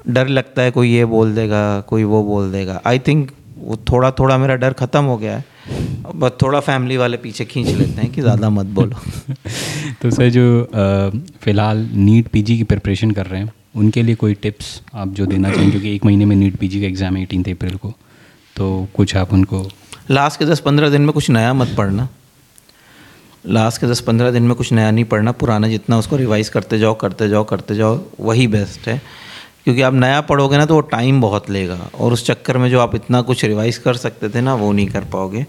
[0.09, 4.11] डर लगता है कोई ये बोल देगा कोई वो बोल देगा। आई थिंक वो थोड़ा
[4.19, 5.45] थोड़ा मेरा डर ख़त्म हो गया है।
[6.15, 8.97] बस थोड़ा फैमिली वाले पीछे खींच लेते हैं कि ज़्यादा मत बोलो।
[10.03, 10.45] तो सर जो
[11.43, 15.51] फ़िलहाल नीट पीजी की प्रिपरेशन कर रहे हैं उनके लिए कोई टिप्स आप जो देना
[15.51, 17.93] चाहें क्योंकि एक महीने में नीट पीजी का एग्ज़ाम है एटीन अप्रैल को
[18.57, 19.67] तो कुछ आप उनको
[20.11, 22.09] लास्ट के दस पंद्रह दिन में कुछ नया मत पढ़ना।
[23.47, 26.79] लास्ट के दस पंद्रह दिन में कुछ नया नहीं पढ़ना पुराना जितना उसको रिवाइज करते
[26.79, 29.01] जाओ करते जाओ करते जाओ वही बेस्ट है।
[29.67, 32.81] क्योंकि आप नया पढ़ोगे ना तो वो टाइम बहुत लेगा। और उस चक्कर में जो
[32.81, 35.47] आप इतना कुछ रिवाइज कर सकते थे ना, वो नहीं कर पाओगे।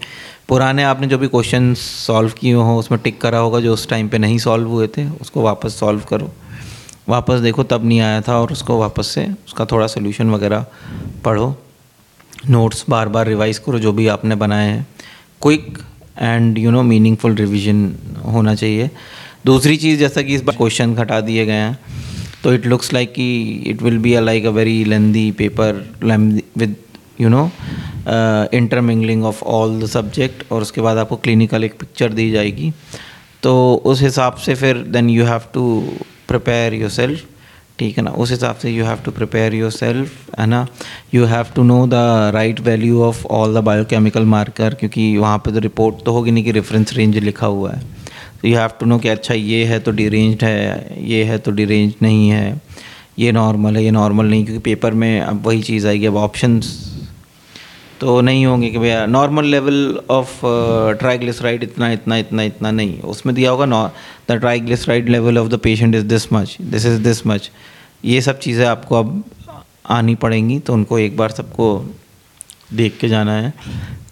[0.48, 4.08] पुराने आपने जो भी क्वेश्चन सॉल्व किए हों, उसमें टिक करा होगा जो उस टाइम
[4.08, 6.32] पे नहीं सॉल्व हुए थे, उसको वापस सॉल्व करो।
[7.08, 10.66] वापस देखो तब नहीं आया था और उसको वापस से उसका थोड़ा सोल्यूशन वगैरह
[11.24, 11.56] पढ़ो।
[12.50, 14.86] नोट्स बार बार रिवाइज करो, जो भी आपने बनाए हैं।
[15.42, 15.78] Quick
[16.20, 17.94] and you know meaningful revision
[18.26, 18.90] होना चाहिए।
[19.46, 21.78] दूसरी चीज़, जैसा कि इस बार क्वेश्चन हटा दिए गए हैं।
[22.48, 23.24] तो इट लुक्स लाइक कि
[23.66, 25.82] it will be a like a very lengthy paper
[26.58, 26.76] with
[27.20, 27.42] you know
[28.58, 32.72] intermingling of all the subject और उसके बाद आपको क्लिनिकल एक पिक्चर दी जाएगी।
[33.42, 33.52] तो
[33.84, 35.64] उस हिसाब से फिर then you have to
[36.28, 37.24] prepare your self
[37.78, 38.10] ठीक है ना?
[38.10, 40.66] उस हिसाब से you have to prepare your self है ना?
[41.14, 45.52] You have to know the right value of all the biochemical marker क्योंकि वहाँ पे
[45.52, 47.97] तो रिपोर्ट तो होगी नहीं कि रेफरेंस रेंज लिखा हुआ है।
[48.44, 51.94] यू हैव टू नो कि अच्छा ये है तो डिरेंज्ड है, ये है तो डिरेंज
[52.02, 52.60] नहीं है।
[53.18, 56.76] ये नॉर्मल है, ये नॉर्मल नहीं, क्योंकि पेपर में अब वही चीज़ आएगी, अब ऑप्शंस
[58.00, 60.40] तो नहीं होंगे कि भैया नॉर्मल लेवल ऑफ़
[60.98, 63.86] ट्राइग्लिसराइड इतना इतना इतना इतना नहीं। उसमें दिया होगा know
[64.30, 67.50] the triglyceride level of the patient is this much this is this much
[68.04, 69.22] ये सब चीज़ें आपको अब
[69.90, 71.66] आनी पड़ेंगी तो उनको एक बार सबको
[72.72, 73.52] देख के जाना है।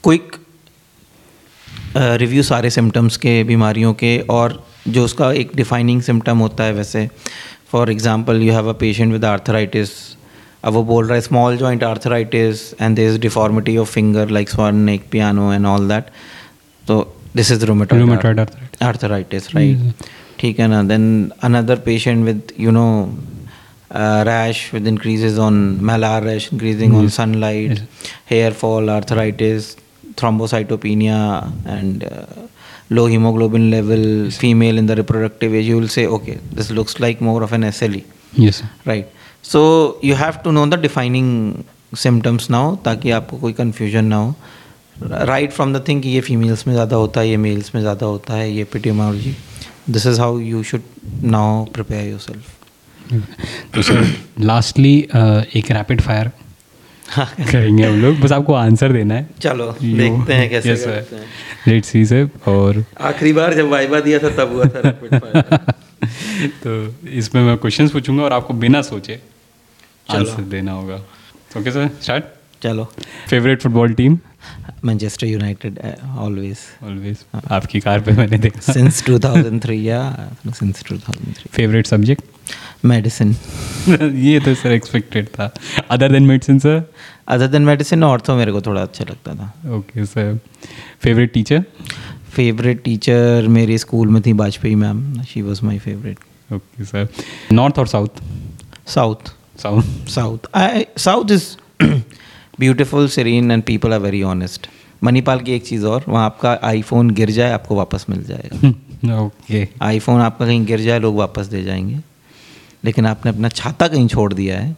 [0.04, 0.36] क्विक
[1.96, 7.08] रिव्यू सारे सिम्टम्स के बीमारियों के और जो उसका एक डिफाइनिंग सिम्टम होता है वैसे।
[7.72, 9.90] For example you have a patient with arthritis
[10.64, 14.74] अब वो बोल रहा है small joint arthritis and is deformity of finger like swan
[14.74, 16.04] neck piano and all that
[16.88, 18.82] तो this is rheumatoid arthritis.
[18.82, 19.52] arthritis
[20.38, 20.82] ठीक है ना?
[20.82, 23.18] Then another patient with you know
[24.28, 27.80] rash with with on on rash increasing on sunlight
[28.32, 29.76] hair fall arthritis.
[30.16, 31.18] Thrombocytopenia
[31.76, 32.26] and uh,
[32.90, 34.38] low hemoglobin level yes.
[34.38, 37.62] female in the reproductive age you will say okay this looks like more of an
[37.62, 38.02] SLE
[38.34, 39.08] yes right
[39.42, 39.62] so
[40.02, 41.30] you have to know the defining
[42.04, 44.34] symptoms now ताकि आपको कोई confusion ना हो
[45.02, 48.06] right from the thing कि ये females में ज़्यादा होता है ये मेल्स में ज़्यादा
[48.06, 49.34] होता है ये epidemiology
[49.90, 50.82] this is how you should
[51.24, 54.06] now prepare your self तो सर
[54.40, 54.96] लास्टली
[55.58, 56.30] एक रैपिड फायर
[57.16, 61.24] करेंगे हम लोग। बस आपको आंसर देना है। चलो देखते हैं कैसे Yes, करते हैं।
[61.68, 65.74] लेट्स सी सर और आखिरी बार जब वाइबा दिया था तब हुआ था
[66.64, 66.72] तो
[67.20, 69.20] इसमें मैं क्वेश्चंस पूछूँगा और आपको बिना सोचे
[70.10, 70.96] आंसर देना होगा।
[71.58, 72.24] ओके सर स्टार्ट
[72.62, 72.84] चलो।
[73.30, 74.18] Favourite football team
[74.84, 75.78] Manchester United
[76.18, 80.00] always always आपकी कार पे मैंने देखा। सिंस 2003 या
[80.48, 82.22] सिंस 2003 फेवरेट सब्जेक्ट
[82.86, 83.36] मेडिसिन।
[84.16, 85.52] ये तो सर एक्सपेक्टेड था।
[85.90, 86.82] Other than medicine sir
[87.28, 90.38] other than medicine ortho मेरे को थोड़ा अच्छा लगता था। Okay sir
[91.02, 91.64] favourite teacher
[92.30, 97.08] favourite teacher मेरे स्कूल में थी Vajpayee ma'am she was my favourite okay sir
[97.52, 98.22] north और south
[98.86, 99.32] south
[99.62, 100.38] south south
[100.98, 101.44] south is
[102.60, 104.66] beautiful serene and people are very honest
[105.04, 109.64] Manipal की एक चीज़ और वहाँ आपका आईफोन गिर जाए आपको वापस मिल जाएगा। Okay
[109.66, 109.82] okay.
[109.82, 112.15] आईफोन आपका कहीं गिर जाए लोग वापस दे जाएँगे।
[112.86, 114.76] लेकिन आपने अपना छाता कहीं छोड़ दिया है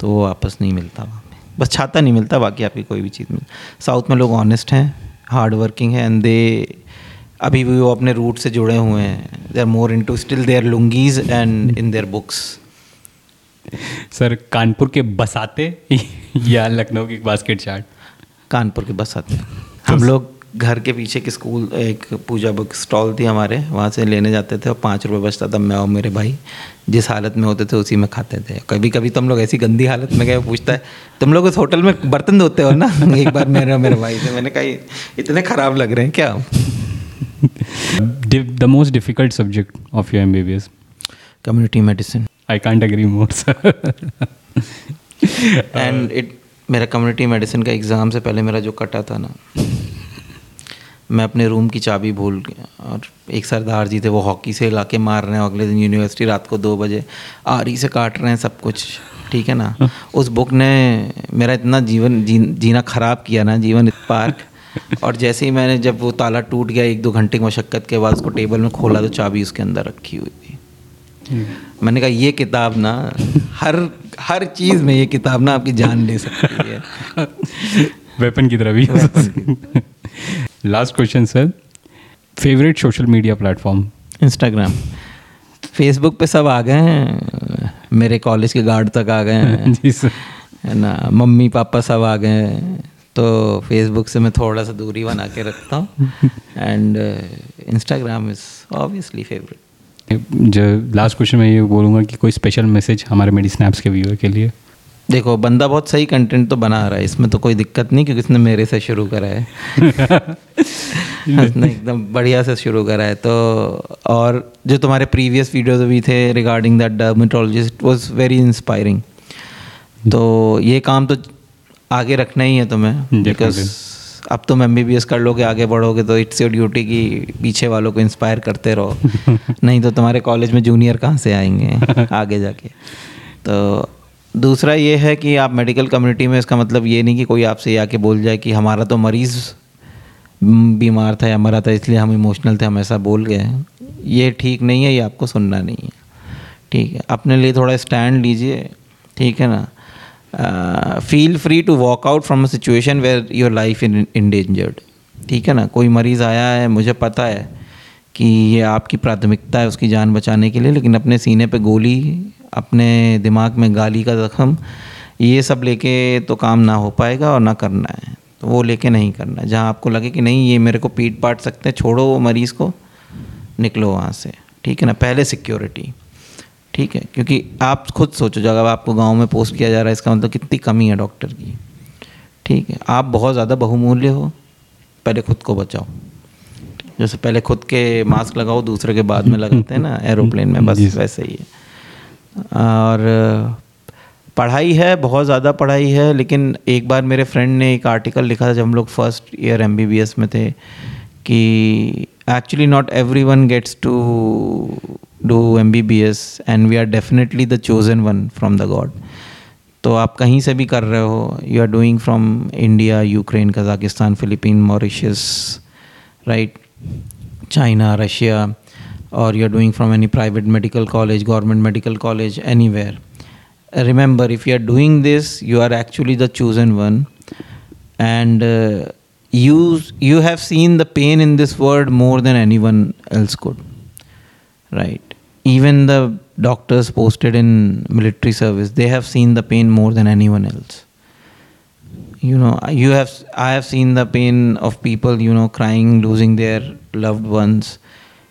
[0.00, 3.08] तो वो वापस नहीं मिलता वहाँ पे। बस छाता नहीं मिलता बाकी आपकी कोई भी
[3.08, 3.44] चीज़ मिल
[3.86, 4.84] साउथ में लोग ऑनेस्ट हैं
[5.30, 6.36] हार्ड वर्किंग है एंड दे
[7.40, 10.64] अभी भी वो अपने रूट से जुड़े हुए हैं। They are more into still their
[10.64, 12.40] lungis and in their books
[14.12, 15.66] sir Kanpur के बसाते
[16.48, 17.84] या लखनऊ की बास्केट चाट
[18.50, 19.40] कानपुर के बस आते
[19.88, 24.04] हम लोग घर के पीछे के स्कूल एक पूजा बुक स्टॉल थी हमारे वहाँ से
[24.04, 26.38] लेने जाते थे और पाँच रुपये बचता था मैं और मेरे भाई
[26.88, 29.58] जिस हालत में होते थे उसी में खाते थे। कभी कभी तो हम लोग ऐसी
[29.58, 30.82] गंदी हालत में गए पूछता है
[31.20, 33.16] तुम लोग उस होटल में बर्तन धोते हो ना?
[33.16, 34.62] एक बार मेरे और मेरे भाई से मैंने कहा
[35.18, 36.44] इतने ख़राब लग रहे हैं क्या
[38.58, 40.70] the most difficult subject of your M B B S
[41.44, 43.28] community medicine I can't agree more
[45.76, 46.38] and it
[46.70, 49.28] मेरा कम्युनिटी मेडिसिन का एग्ज़ाम से पहले मेरा जो कटा था ना
[51.10, 53.00] मैं अपने रूम की चाबी भूल गया और
[53.30, 56.24] एक सरदार जी थे वो हॉकी से ला के मार रहे हैं अगले दिन यूनिवर्सिटी
[56.24, 57.04] रात को दो बजे
[57.46, 58.86] आरी से काट रहे हैं सब कुछ
[59.32, 59.74] ठीक है ना?
[60.14, 64.36] उस बुक ने मेरा इतना जीवन जी, जीना ख़राब किया ना जीवन पार्क।
[65.02, 67.98] और जैसे ही मैंने जब वो ताला टूट गया एक दो घंटे की मशक्क़त के
[67.98, 70.58] बाद उसको टेबल में खोला तो चाबी उसके अंदर रखी हुई थी।
[71.82, 72.92] मैंने कहा ये किताब ना
[73.52, 73.76] हर
[74.20, 76.82] हर चीज़ में ये किताब ना आपकी जान ले सकती है।
[78.20, 78.86] वेपन की तरह भी।
[80.66, 81.52] Last question sir
[82.38, 83.90] favourite social media platform
[84.22, 84.72] Instagram
[85.72, 89.92] Facebook पे सब आ गए हैं। मेरे कॉलेज के गार्ड तक आ गए हैं। जी
[89.92, 90.10] सर
[90.64, 91.08] है ना?
[91.12, 92.80] मम्मी पापा सब आ गए हैं।
[93.16, 95.88] तो फेसबुक से मैं थोड़ा सा दूरी बना के रखता हूँ।
[96.56, 96.96] And
[97.68, 99.58] Instagram is obviously favourite
[100.32, 104.16] जो लास्ट क्वेश्चन मैं ये बोलूँगा कि कोई स्पेशल मैसेज हमारे मेडी स्नैप्स के व्यूअर
[104.16, 104.52] के लिए?
[105.10, 108.20] देखो बंदा बहुत सही कंटेंट तो बना रहा है इसमें तो कोई दिक्कत नहीं क्योंकि
[108.20, 109.46] इसने मेरे से शुरू करा है।
[111.28, 113.30] उसने एकदम बढ़िया से शुरू करा है तो
[114.06, 119.00] और जो तुम्हारे प्रीवियस वीडियोज़ भी थे regarding that dermatologist was very inspiring
[120.12, 121.16] तो ये काम तो
[121.92, 123.60] आगे रखना ही है तुम्हें बिकॉज़
[124.30, 128.00] अब तुम एमबीबीएस कर लोगे आगे बढ़ोगे तो इट्स योर ड्यूटी कि पीछे वालों को
[128.00, 128.96] इंस्पायर करते रहो।
[129.64, 132.68] नहीं तो तुम्हारे कॉलेज में जूनियर कहाँ से आएँगे आगे जाके?
[133.46, 133.88] तो
[134.38, 137.76] दूसरा ये है कि आप मेडिकल कम्युनिटी में इसका मतलब ये नहीं कि कोई आपसे
[137.76, 139.36] आके बोल जाए कि हमारा तो मरीज़
[140.42, 143.46] बीमार था या मरा था, इसलिए हम इमोशनल थे, हम ऐसा बोल गए
[144.04, 145.90] ये ठीक नहीं है, ये आपको सुनना नहीं है।
[146.72, 148.68] ठीक है, अपने लिए थोड़ा स्टैंड लीजिए,
[149.16, 151.00] ठीक है ना?
[151.00, 154.80] Feel free to walk out from a situation where your life in endangered
[155.28, 155.66] ठीक है ना?
[155.66, 157.48] कोई मरीज़ आया है, मुझे पता है
[158.14, 161.98] कि ये आपकी प्राथमिकता है उसकी जान बचाने के लिए, लेकिन अपने सीने पे गोली
[162.52, 164.56] अपने दिमाग में गाली का जख्म
[165.20, 168.90] ये सब लेके तो काम ना हो पाएगा और ना करना है। तो वो लेके
[168.90, 171.76] नहीं करना। है जहाँ आपको लगे कि नहीं ये मेरे को पीट पाट सकते हैं
[171.76, 172.72] छोड़ो वो मरीज़ को
[173.60, 174.32] निकलो वहाँ से।
[174.64, 174.92] ठीक है ना?
[174.92, 175.92] पहले सिक्योरिटी
[176.74, 177.02] ठीक है?
[177.14, 180.30] क्योंकि आप खुद सोचो जब आपको गाँव में पोस्ट किया जा रहा है इसका मतलब
[180.30, 181.54] कितनी कमी है डॉक्टर की।
[182.46, 182.78] ठीक है?
[182.88, 184.30] आप बहुत ज़्यादा बहुमूल्य हो
[185.06, 185.86] पहले खुद को बचाओ।
[187.00, 190.66] जैसे पहले खुद के मास्क लगाओ दूसरे के बाद में लगाते हैं ना एरोप्लेन में
[190.66, 191.46] बस वैसे ही है।
[192.36, 193.56] और
[194.36, 198.46] पढ़ाई है, बहुत ज़्यादा पढ़ाई है, लेकिन एक बार मेरे फ्रेंड ने एक आर्टिकल लिखा
[198.48, 200.50] था जब हम लोग फ़र्स्ट ईयर एमबीबीएस में थे
[201.26, 203.92] कि actually not every one gets to
[205.26, 208.90] do M B B S and we are definitely the chosen one from the god
[209.84, 214.14] तो आप कहीं से भी कर रहे हो you are doing from India Ukraine Kazakhstan
[214.14, 215.20] Philippine Mauritius
[216.28, 216.58] right
[217.50, 218.46] China Russia
[219.10, 222.96] or you're doing from any private medical college, government medical college, anywhere.
[223.74, 227.06] Remember, if you are doing this, you are actually the chosen one,
[227.98, 228.92] and uh,
[229.30, 233.58] you you have seen the pain in this world more than anyone else could,
[234.72, 235.02] right?
[235.44, 240.44] Even the doctors posted in military service, they have seen the pain more than anyone
[240.44, 240.84] else
[242.20, 246.34] you know you have i have seen the pain of people you know crying losing
[246.36, 247.78] their loved ones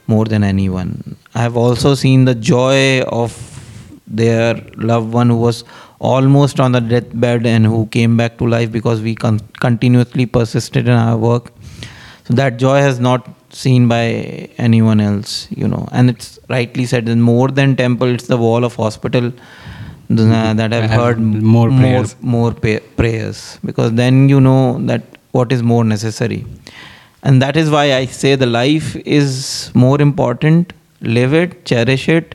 [0.08, 1.16] more than anyone.
[1.36, 3.36] I have also seen the joy of
[4.08, 5.64] their loved one who was
[6.00, 10.88] almost on the deathbed and who came back to life because we con- continuously persisted
[10.88, 11.52] in our work.
[12.26, 14.04] So that joy has not seen by
[14.58, 15.88] anyone else you know.
[15.92, 19.28] And it's rightly said that more than temple it's the wall of hospital
[20.10, 22.16] uh, that have Have heard more more prayers.
[22.22, 23.60] more pa- prayers.
[23.66, 26.46] Because then you know that what is more necessary
[27.23, 29.35] and that is why i say the life is
[29.75, 30.73] more important
[31.19, 32.35] live it cherish it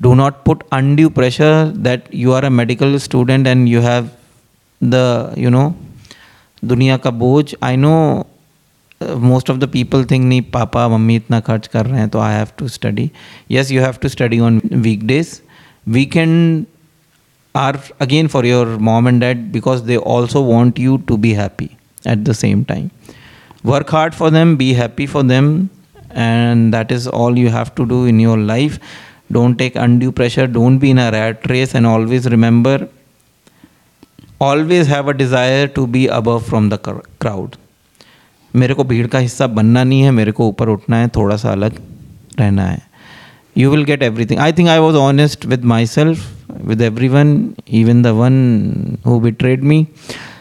[0.00, 4.12] do not put undue pressure that you are a medical student and you have
[4.80, 5.06] the
[5.36, 5.72] you know
[6.64, 7.94] दुनिया का बोझ I know
[9.20, 12.34] most of the people think नहीं पापा मम्मी इतना खर्च कर रहे हैं तो I
[12.34, 13.10] have to study
[13.50, 14.60] yes you have to study on
[15.06, 15.40] weekdays
[15.96, 16.64] weekend
[17.54, 21.76] are again for your mom and dad because they also want you to be happy
[22.04, 22.90] at the same time.
[23.67, 25.69] Work hard for them, be happy for them,
[26.11, 28.79] and that is all you have to do in your life.
[29.31, 32.77] Don't take undue pressure, don't be in a rat race, and always remember
[34.39, 36.77] always have a desire to be above from the
[37.19, 37.57] crowd.
[38.55, 41.51] मेरे को भीड़ का हिस्सा बनना नहीं है मेरे को ऊपर उठना है थोड़ा सा
[41.51, 41.79] अलग
[42.39, 42.81] रहना है
[43.57, 44.39] you will you will get everything.
[44.39, 46.19] I think I was honest with myself,
[46.63, 49.87] with everyone, even the one who betrayed me.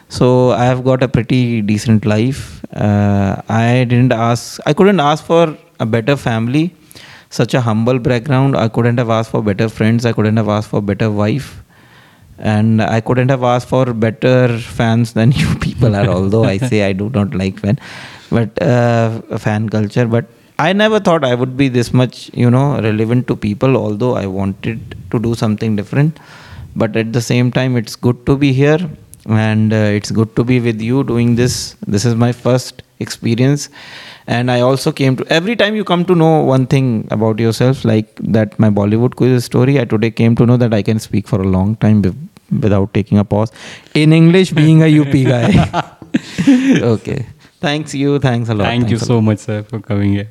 [0.09, 2.65] So I have got a pretty decent life.
[2.73, 6.75] Uh, I didn't ask, I couldn't ask for a better family,
[7.31, 8.57] such a humble background.
[8.57, 10.07] I couldn't have asked for better friends.
[10.07, 11.63] I couldn't have asked for better wife.
[12.39, 16.07] And I couldn't have asked for better fans than you people are.
[16.07, 17.79] Although I say I do not like fan,
[18.31, 20.07] but uh, fan culture.
[20.07, 20.27] But
[20.59, 24.27] I never thought I would be this much, you know, relevant to people, although I
[24.27, 26.19] wanted to do something different.
[26.77, 28.79] But at the same time, it's good to be here
[29.29, 31.77] and uh, it's good to be with you doing this.
[31.87, 33.69] This is my first experience.
[34.27, 37.85] And I also came to, every time you come to know one thing about yourself,
[37.85, 41.29] like that my Bollywood quiz story, I today came to know that I can speak
[41.29, 42.29] for a long time wi-
[42.61, 43.53] without taking a pause
[43.95, 45.97] in English, being a UP guy.
[46.83, 47.27] okay.
[47.61, 48.19] Thanks you.
[48.19, 48.65] Thanks a lot.
[48.65, 50.29] Thank you Thanks a so much, sir, for coming here.